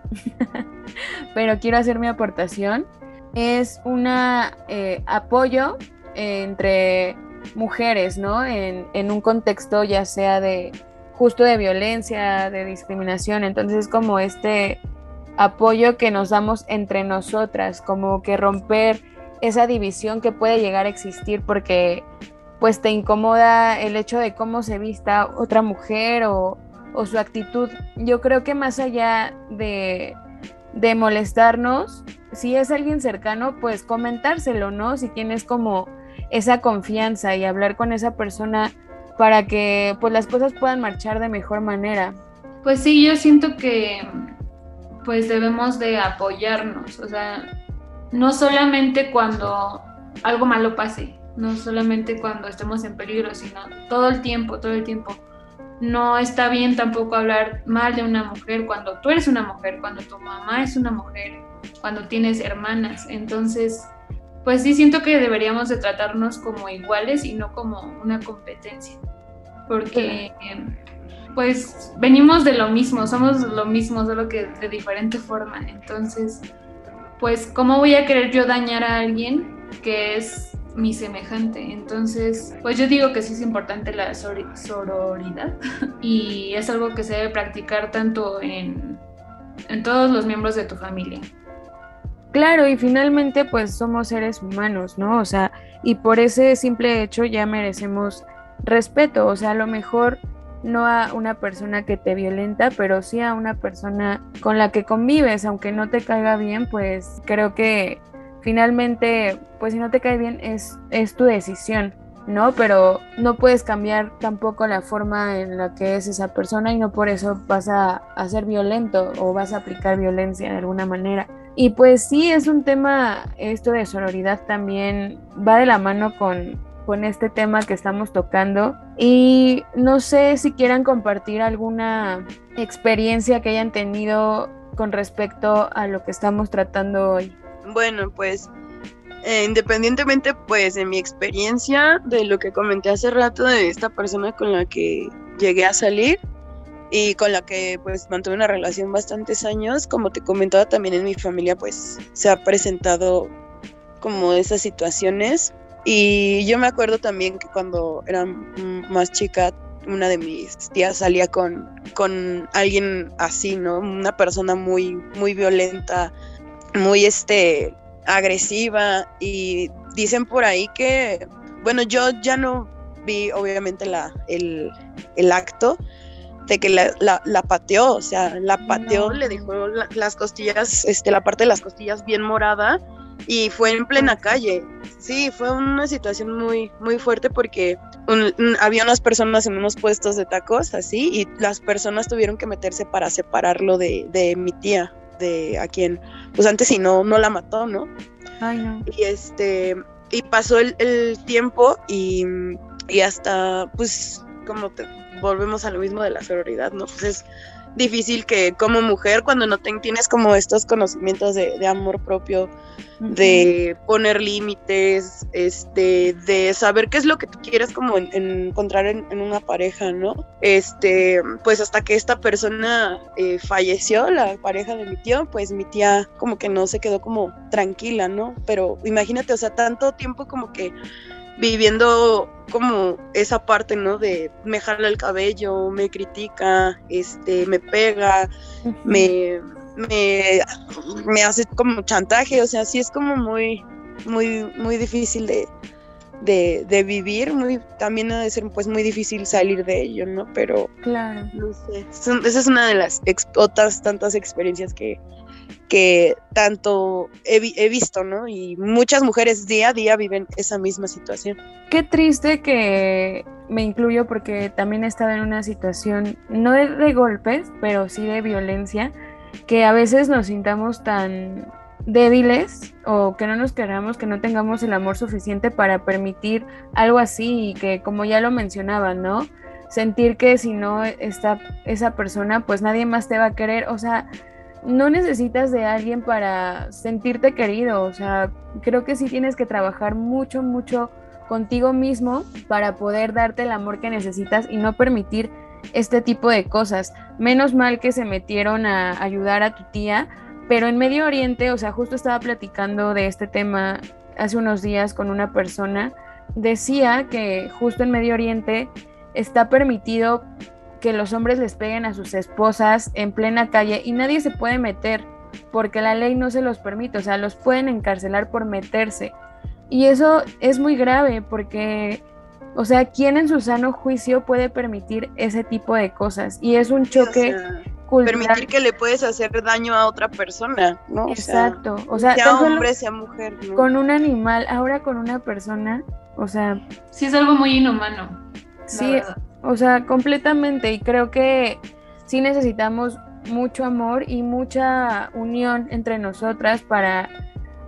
pero 1.33 1.57
quiero 1.59 1.79
hacer 1.79 1.97
mi 1.97 2.05
aportación. 2.05 2.85
Es 3.33 3.81
un 3.83 4.05
eh, 4.05 5.01
apoyo 5.07 5.79
entre 6.13 7.15
mujeres, 7.55 8.19
¿no? 8.19 8.45
En, 8.45 9.11
un 9.11 9.21
contexto 9.21 9.83
ya 9.85 10.05
sea 10.05 10.39
de 10.39 10.71
justo 11.13 11.43
de 11.43 11.57
violencia, 11.57 12.51
de 12.51 12.63
discriminación. 12.63 13.43
Entonces 13.43 13.79
es 13.79 13.87
como 13.87 14.19
este 14.19 14.79
apoyo 15.35 15.97
que 15.97 16.11
nos 16.11 16.29
damos 16.29 16.63
entre 16.67 17.03
nosotras, 17.03 17.81
como 17.81 18.21
que 18.21 18.37
romper 18.37 19.01
esa 19.41 19.65
división 19.65 20.21
que 20.21 20.31
puede 20.31 20.59
llegar 20.59 20.85
a 20.85 20.89
existir 20.89 21.41
porque 21.41 22.03
pues 22.59 22.81
te 22.81 22.89
incomoda 22.89 23.79
el 23.79 23.95
hecho 23.95 24.19
de 24.19 24.33
cómo 24.33 24.63
se 24.63 24.79
vista 24.79 25.29
otra 25.37 25.61
mujer 25.61 26.23
o, 26.25 26.57
o 26.93 27.05
su 27.05 27.17
actitud. 27.17 27.69
Yo 27.95 28.21
creo 28.21 28.43
que 28.43 28.55
más 28.55 28.79
allá 28.79 29.33
de, 29.49 30.15
de 30.73 30.95
molestarnos, 30.95 32.03
si 32.31 32.55
es 32.55 32.71
alguien 32.71 33.01
cercano, 33.01 33.59
pues 33.59 33.83
comentárselo, 33.83 34.71
¿no? 34.71 34.97
Si 34.97 35.09
tienes 35.09 35.43
como 35.43 35.87
esa 36.29 36.61
confianza 36.61 37.35
y 37.35 37.45
hablar 37.45 37.77
con 37.77 37.93
esa 37.93 38.15
persona 38.15 38.71
para 39.17 39.47
que 39.47 39.97
pues 39.99 40.13
las 40.13 40.27
cosas 40.27 40.53
puedan 40.53 40.79
marchar 40.79 41.19
de 41.19 41.29
mejor 41.29 41.61
manera. 41.61 42.13
Pues 42.63 42.81
sí, 42.81 43.05
yo 43.05 43.15
siento 43.15 43.55
que 43.57 44.07
pues 45.05 45.29
debemos 45.29 45.79
de 45.79 45.97
apoyarnos, 45.97 46.99
o 46.99 47.07
sea, 47.07 47.63
no 48.11 48.33
solamente 48.33 49.09
cuando 49.11 49.81
algo 50.23 50.45
malo 50.45 50.75
pase, 50.75 51.17
no 51.37 51.55
solamente 51.55 52.19
cuando 52.19 52.47
estemos 52.47 52.83
en 52.83 52.97
peligro, 52.97 53.33
sino 53.33 53.61
todo 53.87 54.09
el 54.09 54.21
tiempo, 54.21 54.59
todo 54.59 54.73
el 54.73 54.83
tiempo 54.83 55.15
no 55.79 56.17
está 56.17 56.49
bien 56.49 56.75
tampoco 56.75 57.15
hablar 57.15 57.61
mal 57.65 57.95
de 57.95 58.03
una 58.03 58.23
mujer 58.23 58.65
cuando 58.65 58.99
tú 58.99 59.09
eres 59.09 59.27
una 59.27 59.43
mujer, 59.43 59.79
cuando 59.79 60.01
tu 60.01 60.17
mamá 60.17 60.63
es 60.63 60.75
una 60.75 60.91
mujer, 60.91 61.39
cuando 61.81 62.07
tienes 62.07 62.39
hermanas. 62.39 63.05
Entonces, 63.09 63.87
pues 64.43 64.63
sí 64.63 64.73
siento 64.73 65.03
que 65.03 65.19
deberíamos 65.19 65.69
de 65.69 65.77
tratarnos 65.77 66.37
como 66.39 66.69
iguales 66.69 67.23
y 67.25 67.33
no 67.33 67.53
como 67.53 67.81
una 68.01 68.19
competencia. 68.19 68.97
Porque 69.67 70.31
pues 71.35 71.93
venimos 71.99 72.43
de 72.43 72.53
lo 72.53 72.69
mismo, 72.69 73.05
somos 73.05 73.41
lo 73.41 73.65
mismo, 73.65 74.03
solo 74.05 74.27
que 74.27 74.47
de 74.59 74.69
diferente 74.69 75.19
forma. 75.19 75.59
Entonces, 75.69 76.41
pues 77.19 77.51
¿cómo 77.53 77.77
voy 77.77 77.93
a 77.93 78.05
querer 78.05 78.31
yo 78.31 78.45
dañar 78.45 78.83
a 78.83 78.99
alguien 78.99 79.55
que 79.83 80.15
es 80.15 80.57
mi 80.77 80.93
semejante. 80.93 81.73
Entonces, 81.73 82.55
pues 82.61 82.77
yo 82.77 82.87
digo 82.87 83.11
que 83.11 83.21
sí 83.21 83.33
es 83.33 83.41
importante 83.41 83.93
la 83.93 84.13
sororidad 84.13 85.57
y 86.01 86.53
es 86.53 86.69
algo 86.69 86.93
que 86.95 87.03
se 87.03 87.15
debe 87.15 87.29
practicar 87.29 87.91
tanto 87.91 88.41
en, 88.41 88.97
en 89.67 89.83
todos 89.83 90.11
los 90.11 90.25
miembros 90.25 90.55
de 90.55 90.63
tu 90.63 90.75
familia. 90.75 91.19
Claro, 92.31 92.67
y 92.67 92.77
finalmente 92.77 93.45
pues 93.45 93.75
somos 93.75 94.09
seres 94.09 94.41
humanos, 94.41 94.97
¿no? 94.97 95.19
O 95.19 95.25
sea, 95.25 95.51
y 95.83 95.95
por 95.95 96.19
ese 96.19 96.55
simple 96.55 97.01
hecho 97.01 97.25
ya 97.25 97.45
merecemos 97.45 98.23
respeto, 98.63 99.25
o 99.27 99.35
sea, 99.35 99.51
a 99.51 99.55
lo 99.55 99.65
mejor 99.65 100.19
no 100.63 100.85
a 100.85 101.13
una 101.13 101.35
persona 101.35 101.83
que 101.83 101.97
te 101.97 102.15
violenta, 102.15 102.69
pero 102.75 103.01
sí 103.01 103.21
a 103.21 103.33
una 103.33 103.55
persona 103.55 104.21
con 104.41 104.57
la 104.57 104.71
que 104.71 104.83
convives, 104.83 105.45
aunque 105.45 105.71
no 105.71 105.89
te 105.89 106.01
caiga 106.01 106.35
bien, 106.35 106.67
pues 106.69 107.21
creo 107.25 107.55
que 107.55 107.99
finalmente, 108.41 109.39
pues 109.59 109.73
si 109.73 109.79
no 109.79 109.89
te 109.89 109.99
cae 109.99 110.17
bien 110.17 110.39
es, 110.41 110.77
es 110.89 111.15
tu 111.15 111.25
decisión. 111.25 111.93
¿no? 112.27 112.51
Pero 112.51 112.99
no 113.17 113.37
puedes 113.37 113.63
cambiar 113.63 114.11
tampoco 114.19 114.67
la 114.67 114.81
forma 114.81 115.39
en 115.39 115.57
la 115.57 115.73
que 115.73 115.95
es 115.95 116.07
esa 116.07 116.33
persona 116.33 116.73
y 116.73 116.77
no 116.77 116.91
por 116.91 117.09
eso 117.09 117.39
vas 117.47 117.69
a, 117.69 118.01
ser 118.27 118.45
violento 118.45 119.13
o 119.19 119.33
vas 119.33 119.53
a 119.53 119.57
aplicar 119.57 119.97
violencia 119.97 120.51
de 120.51 120.57
alguna 120.57 120.85
manera. 120.85 121.27
Y 121.55 121.71
pues 121.71 122.07
sí, 122.07 122.29
es 122.29 122.47
un 122.47 122.63
tema, 122.63 123.25
esto 123.37 123.71
de 123.71 123.85
sororidad 123.85 124.41
también 124.45 125.19
va 125.47 125.57
de 125.57 125.65
la 125.65 125.79
mano 125.79 126.15
con, 126.19 126.59
con 126.85 127.03
este 127.03 127.29
tema 127.29 127.61
que 127.61 127.73
estamos 127.73 128.11
tocando 128.11 128.75
y 128.97 129.63
no 129.75 129.99
sé 129.99 130.37
si 130.37 130.51
quieran 130.51 130.83
compartir 130.83 131.41
alguna 131.41 132.27
experiencia 132.57 133.41
que 133.41 133.49
hayan 133.49 133.71
tenido 133.71 134.49
con 134.75 134.91
respecto 134.91 135.69
a 135.73 135.87
lo 135.87 136.03
que 136.03 136.11
estamos 136.11 136.51
tratando 136.51 137.13
hoy. 137.13 137.35
Bueno, 137.73 138.11
pues 138.11 138.49
eh, 139.23 139.43
independientemente 139.45 140.33
pues 140.47 140.75
de 140.75 140.85
mi 140.85 140.97
experiencia, 140.97 142.01
de 142.05 142.23
lo 142.23 142.39
que 142.39 142.51
comenté 142.51 142.89
hace 142.89 143.11
rato 143.11 143.43
de 143.43 143.67
esta 143.67 143.89
persona 143.89 144.31
con 144.31 144.51
la 144.51 144.65
que 144.65 145.09
llegué 145.39 145.65
a 145.65 145.73
salir 145.73 146.19
y 146.91 147.15
con 147.15 147.33
la 147.33 147.45
que 147.45 147.79
pues 147.83 148.07
mantuve 148.09 148.35
una 148.35 148.47
relación 148.47 148.91
bastantes 148.91 149.43
años, 149.43 149.87
como 149.87 150.11
te 150.11 150.21
comentaba 150.21 150.67
también 150.67 150.93
en 150.93 151.03
mi 151.03 151.13
familia 151.13 151.55
pues 151.55 151.97
se 152.13 152.29
ha 152.29 152.43
presentado 152.43 153.27
como 153.99 154.33
esas 154.33 154.61
situaciones 154.61 155.53
y 155.83 156.45
yo 156.45 156.57
me 156.57 156.67
acuerdo 156.67 156.97
también 156.97 157.39
que 157.39 157.47
cuando 157.47 158.03
era 158.07 158.25
más 158.25 159.11
chica 159.11 159.53
una 159.87 160.09
de 160.09 160.17
mis 160.17 160.57
tías 160.71 160.97
salía 160.97 161.27
con, 161.27 161.67
con 161.93 162.47
alguien 162.53 163.11
así, 163.17 163.55
¿no? 163.55 163.79
Una 163.79 164.15
persona 164.15 164.55
muy, 164.55 164.95
muy 165.15 165.33
violenta, 165.33 166.11
muy 166.73 167.05
este 167.05 167.73
agresiva 168.05 169.07
y 169.19 169.69
dicen 169.95 170.25
por 170.25 170.45
ahí 170.45 170.67
que, 170.73 171.27
bueno, 171.63 171.81
yo 171.83 172.09
ya 172.21 172.37
no 172.37 172.69
vi 173.05 173.31
obviamente 173.31 173.85
la, 173.85 174.13
el, 174.27 174.71
el 175.15 175.31
acto 175.31 175.77
de 176.47 176.59
que 176.59 176.69
la, 176.69 176.93
la, 176.99 177.21
la, 177.25 177.41
pateó, 177.43 177.95
o 177.95 178.01
sea, 178.01 178.39
la 178.39 178.57
pateó, 178.67 179.11
le 179.11 179.27
dejó 179.27 179.67
las 179.67 180.15
costillas, 180.15 180.85
este, 180.85 181.11
la 181.11 181.23
parte 181.23 181.43
de 181.43 181.49
las 181.49 181.61
costillas 181.61 182.05
bien 182.05 182.21
morada 182.21 182.79
y 183.27 183.49
fue 183.49 183.71
en 183.71 183.85
plena 183.85 184.17
calle. 184.17 184.63
Sí, 184.99 185.29
fue 185.31 185.51
una 185.51 185.87
situación 185.87 186.37
muy, 186.37 186.71
muy 186.79 186.99
fuerte 186.99 187.29
porque 187.29 187.77
había 188.61 188.83
unas 188.83 189.01
personas 189.01 189.45
en 189.45 189.57
unos 189.57 189.75
puestos 189.75 190.15
de 190.15 190.25
tacos 190.25 190.73
así 190.73 191.09
y 191.11 191.27
las 191.41 191.59
personas 191.59 192.07
tuvieron 192.07 192.37
que 192.37 192.45
meterse 192.45 192.85
para 192.85 193.09
separarlo 193.09 193.77
de, 193.77 194.07
de 194.11 194.35
mi 194.37 194.53
tía 194.53 194.93
de 195.19 195.59
a 195.59 195.67
quien, 195.67 195.99
pues 196.33 196.47
antes 196.47 196.67
si 196.67 196.79
no, 196.79 197.03
no 197.03 197.17
la 197.17 197.29
mató, 197.29 197.67
¿no? 197.67 197.87
Ay, 198.39 198.57
no. 198.57 198.83
Y 198.97 199.03
este, 199.03 199.75
y 200.11 200.21
pasó 200.23 200.59
el, 200.59 200.75
el 200.79 201.17
tiempo 201.25 201.77
y, 201.87 202.25
y, 202.87 203.01
hasta, 203.01 203.71
pues, 203.75 204.23
como 204.45 204.69
te, 204.69 204.85
volvemos 205.21 205.65
a 205.65 205.71
lo 205.71 205.79
mismo 205.79 206.01
de 206.01 206.11
la 206.11 206.21
sororidad, 206.21 206.71
¿no? 206.71 206.85
Pues 206.85 207.03
es 207.03 207.25
difícil 207.77 208.25
que 208.25 208.53
como 208.53 208.81
mujer, 208.81 209.23
cuando 209.23 209.47
no 209.47 209.57
te, 209.57 209.71
tienes 209.81 210.07
como 210.07 210.35
estos 210.35 210.65
conocimientos 210.65 211.35
de, 211.35 211.57
de 211.57 211.67
amor 211.67 212.03
propio, 212.03 212.45
uh 212.99 213.03
-huh. 213.03 213.13
de 213.13 213.77
poner 213.85 214.21
límites, 214.21 215.25
este, 215.31 216.13
de 216.25 216.53
saber 216.53 216.89
qué 216.89 216.97
es 216.97 217.05
lo 217.05 217.17
que 217.17 217.27
tú 217.27 217.39
quieres 217.41 217.71
como 217.71 217.97
en, 217.97 218.09
en 218.13 218.47
encontrar 218.47 218.87
en, 218.87 219.05
en, 219.11 219.21
una 219.21 219.39
pareja, 219.39 219.91
¿no? 219.91 220.15
Este, 220.41 221.21
pues 221.43 221.61
hasta 221.61 221.81
que 221.81 221.95
esta 221.95 222.19
persona 222.19 222.99
eh, 223.15 223.39
falleció, 223.39 224.09
la 224.09 224.35
pareja 224.37 224.75
de 224.75 224.85
mi 224.85 224.97
tío, 224.97 225.29
pues 225.29 225.51
mi 225.51 225.65
tía 225.65 226.09
como 226.17 226.37
que 226.37 226.49
no 226.49 226.67
se 226.67 226.79
quedó 226.79 226.99
como 226.99 227.33
tranquila, 227.51 228.07
¿no? 228.07 228.35
Pero 228.45 228.77
imagínate, 228.83 229.33
o 229.33 229.37
sea, 229.37 229.53
tanto 229.55 229.91
tiempo 229.93 230.27
como 230.27 230.51
que 230.51 230.73
viviendo 231.39 232.29
como 232.51 232.97
esa 233.13 233.45
parte, 233.45 233.75
¿no? 233.75 233.97
De 233.97 234.31
me 234.45 234.59
jala 234.59 234.87
el 234.87 234.97
cabello, 234.97 235.69
me 235.69 235.89
critica, 235.89 236.79
este, 236.89 237.45
me 237.45 237.59
pega, 237.59 238.29
uh 238.63 238.69
-huh. 238.69 238.75
me, 238.83 239.41
me, 239.75 240.41
me, 241.05 241.23
hace 241.23 241.45
como 241.55 241.81
chantaje, 241.81 242.41
o 242.41 242.47
sea, 242.47 242.65
sí 242.65 242.79
es 242.79 242.89
como 242.89 243.15
muy, 243.15 243.63
muy, 244.05 244.51
muy 244.57 244.77
difícil 244.77 245.27
de, 245.27 245.47
de, 246.21 246.65
de, 246.67 246.83
vivir, 246.83 247.33
muy, 247.33 247.59
también 247.79 248.11
ha 248.11 248.21
de 248.21 248.29
ser 248.29 248.49
pues 248.49 248.67
muy 248.67 248.83
difícil 248.83 249.25
salir 249.25 249.63
de 249.65 249.81
ello, 249.81 250.05
¿no? 250.05 250.27
Pero, 250.33 250.69
claro. 250.81 251.29
no 251.33 251.53
sé, 251.53 251.85
esa 251.91 252.39
es 252.39 252.47
una 252.47 252.67
de 252.67 252.75
las 252.75 253.01
ex, 253.05 253.27
otras 253.35 253.81
tantas 253.81 254.15
experiencias 254.15 254.73
que, 254.73 254.99
que 255.69 256.15
tanto 256.33 257.09
he, 257.25 257.69
visto, 257.69 258.03
¿no? 258.03 258.27
Y 258.27 258.55
muchas 258.57 259.03
mujeres 259.03 259.47
día 259.47 259.69
a 259.69 259.73
día 259.73 259.95
viven 259.95 260.27
esa 260.37 260.57
misma 260.57 260.87
situación. 260.87 261.37
Qué 261.69 261.83
triste 261.83 262.41
que 262.41 263.25
me 263.49 263.63
incluyo 263.63 264.07
porque 264.07 264.49
también 264.49 264.83
he 264.83 264.87
estado 264.87 265.11
en 265.11 265.21
una 265.21 265.43
situación, 265.43 266.17
no 266.29 266.51
de, 266.51 266.69
de 266.69 266.93
golpes, 266.93 267.51
pero 267.61 267.89
sí 267.89 268.05
de 268.05 268.21
violencia, 268.21 268.91
que 269.45 269.65
a 269.65 269.71
veces 269.71 270.09
nos 270.09 270.27
sintamos 270.27 270.83
tan 270.83 271.51
débiles 271.87 272.75
o 272.85 273.15
que 273.15 273.25
no 273.25 273.35
nos 273.35 273.53
queramos, 273.53 273.97
que 273.97 274.05
no 274.05 274.19
tengamos 274.19 274.61
el 274.61 274.73
amor 274.73 274.97
suficiente 274.97 275.51
para 275.51 275.85
permitir 275.85 276.45
algo 276.75 276.99
así 276.99 277.49
y 277.49 277.53
que 277.53 277.81
como 277.81 278.05
ya 278.05 278.21
lo 278.21 278.29
mencionaba, 278.29 278.93
¿no? 278.93 279.25
Sentir 279.69 280.17
que 280.17 280.37
si 280.37 280.53
no 280.53 280.83
está 280.83 281.39
esa 281.65 281.95
persona, 281.95 282.45
pues 282.45 282.61
nadie 282.61 282.85
más 282.85 283.07
te 283.07 283.17
va 283.17 283.25
a 283.25 283.35
querer, 283.35 283.69
o 283.69 283.77
sea, 283.77 284.09
no 284.67 284.89
necesitas 284.89 285.51
de 285.51 285.63
alguien 285.63 286.01
para 286.01 286.71
sentirte 286.73 287.33
querido, 287.33 287.83
o 287.83 287.93
sea, 287.93 288.31
creo 288.61 288.83
que 288.83 288.97
sí 288.97 289.05
tienes 289.05 289.37
que 289.37 289.45
trabajar 289.45 289.95
mucho, 289.95 290.43
mucho 290.43 290.91
contigo 291.29 291.71
mismo 291.71 292.23
para 292.49 292.75
poder 292.75 293.13
darte 293.13 293.43
el 293.43 293.51
amor 293.51 293.79
que 293.79 293.89
necesitas 293.89 294.47
y 294.49 294.57
no 294.57 294.73
permitir 294.73 295.31
este 295.73 296.01
tipo 296.01 296.29
de 296.29 296.45
cosas. 296.45 296.93
Menos 297.17 297.53
mal 297.53 297.79
que 297.79 297.93
se 297.93 298.03
metieron 298.03 298.65
a 298.65 299.01
ayudar 299.01 299.41
a 299.41 299.55
tu 299.55 299.63
tía, 299.71 300.09
pero 300.49 300.67
en 300.67 300.77
Medio 300.77 301.05
Oriente, 301.05 301.51
o 301.51 301.57
sea, 301.57 301.71
justo 301.71 301.95
estaba 301.95 302.19
platicando 302.19 302.93
de 302.93 303.07
este 303.07 303.27
tema 303.27 303.79
hace 304.17 304.37
unos 304.37 304.61
días 304.61 304.93
con 304.93 305.09
una 305.09 305.31
persona, 305.31 305.93
decía 306.35 307.07
que 307.09 307.49
justo 307.57 307.83
en 307.83 307.91
Medio 307.91 308.13
Oriente 308.13 308.69
está 309.13 309.47
permitido 309.47 310.23
que 310.79 310.93
los 310.93 311.13
hombres 311.13 311.39
les 311.39 311.55
peguen 311.55 311.85
a 311.85 311.93
sus 311.93 312.13
esposas 312.13 312.91
en 312.93 313.11
plena 313.11 313.49
calle 313.49 313.81
y 313.83 313.91
nadie 313.91 314.21
se 314.21 314.31
puede 314.31 314.57
meter 314.57 315.03
porque 315.51 315.81
la 315.81 315.95
ley 315.95 316.15
no 316.15 316.31
se 316.31 316.41
los 316.41 316.59
permite, 316.59 316.97
o 316.97 317.01
sea, 317.01 317.17
los 317.17 317.35
pueden 317.35 317.69
encarcelar 317.69 318.29
por 318.29 318.45
meterse. 318.45 319.13
Y 319.69 319.85
eso 319.85 320.23
es 320.39 320.59
muy 320.59 320.75
grave 320.77 321.21
porque, 321.21 322.03
o 322.55 322.65
sea, 322.65 322.85
¿quién 322.85 323.17
en 323.17 323.27
su 323.27 323.41
sano 323.41 323.73
juicio 323.73 324.25
puede 324.25 324.49
permitir 324.49 325.09
ese 325.15 325.43
tipo 325.43 325.75
de 325.75 325.91
cosas? 325.91 326.39
Y 326.41 326.55
es 326.55 326.71
un 326.71 326.85
choque 326.85 327.35
o 327.35 327.39
sea, 327.39 327.63
cultural. 327.87 328.19
Permitir 328.19 328.47
que 328.47 328.59
le 328.59 328.73
puedes 328.73 329.03
hacer 329.03 329.43
daño 329.43 329.73
a 329.73 329.87
otra 329.87 330.09
persona, 330.09 330.79
¿no? 330.87 331.09
Exacto. 331.09 331.75
O 331.87 331.99
sea, 331.99 332.15
sea 332.15 332.39
hombre, 332.39 332.73
sea 332.73 332.91
mujer. 332.91 333.37
¿no? 333.47 333.55
Con 333.55 333.75
un 333.75 333.91
animal, 333.91 334.45
ahora 334.49 334.81
con 334.81 334.97
una 334.97 335.19
persona, 335.19 335.83
o 336.15 336.27
sea... 336.27 336.61
Sí, 336.91 337.05
es 337.05 337.13
algo 337.13 337.35
muy 337.35 337.57
inhumano. 337.57 338.09
Sí, 338.65 338.93
verdad. 338.93 339.17
O 339.41 339.55
sea, 339.55 339.85
completamente. 339.85 340.73
Y 340.73 340.79
creo 340.79 341.11
que 341.11 341.59
sí 342.05 342.21
necesitamos 342.21 342.97
mucho 343.29 343.65
amor 343.65 344.03
y 344.07 344.23
mucha 344.23 345.09
unión 345.13 345.67
entre 345.71 345.97
nosotras 345.97 346.61
para 346.61 347.09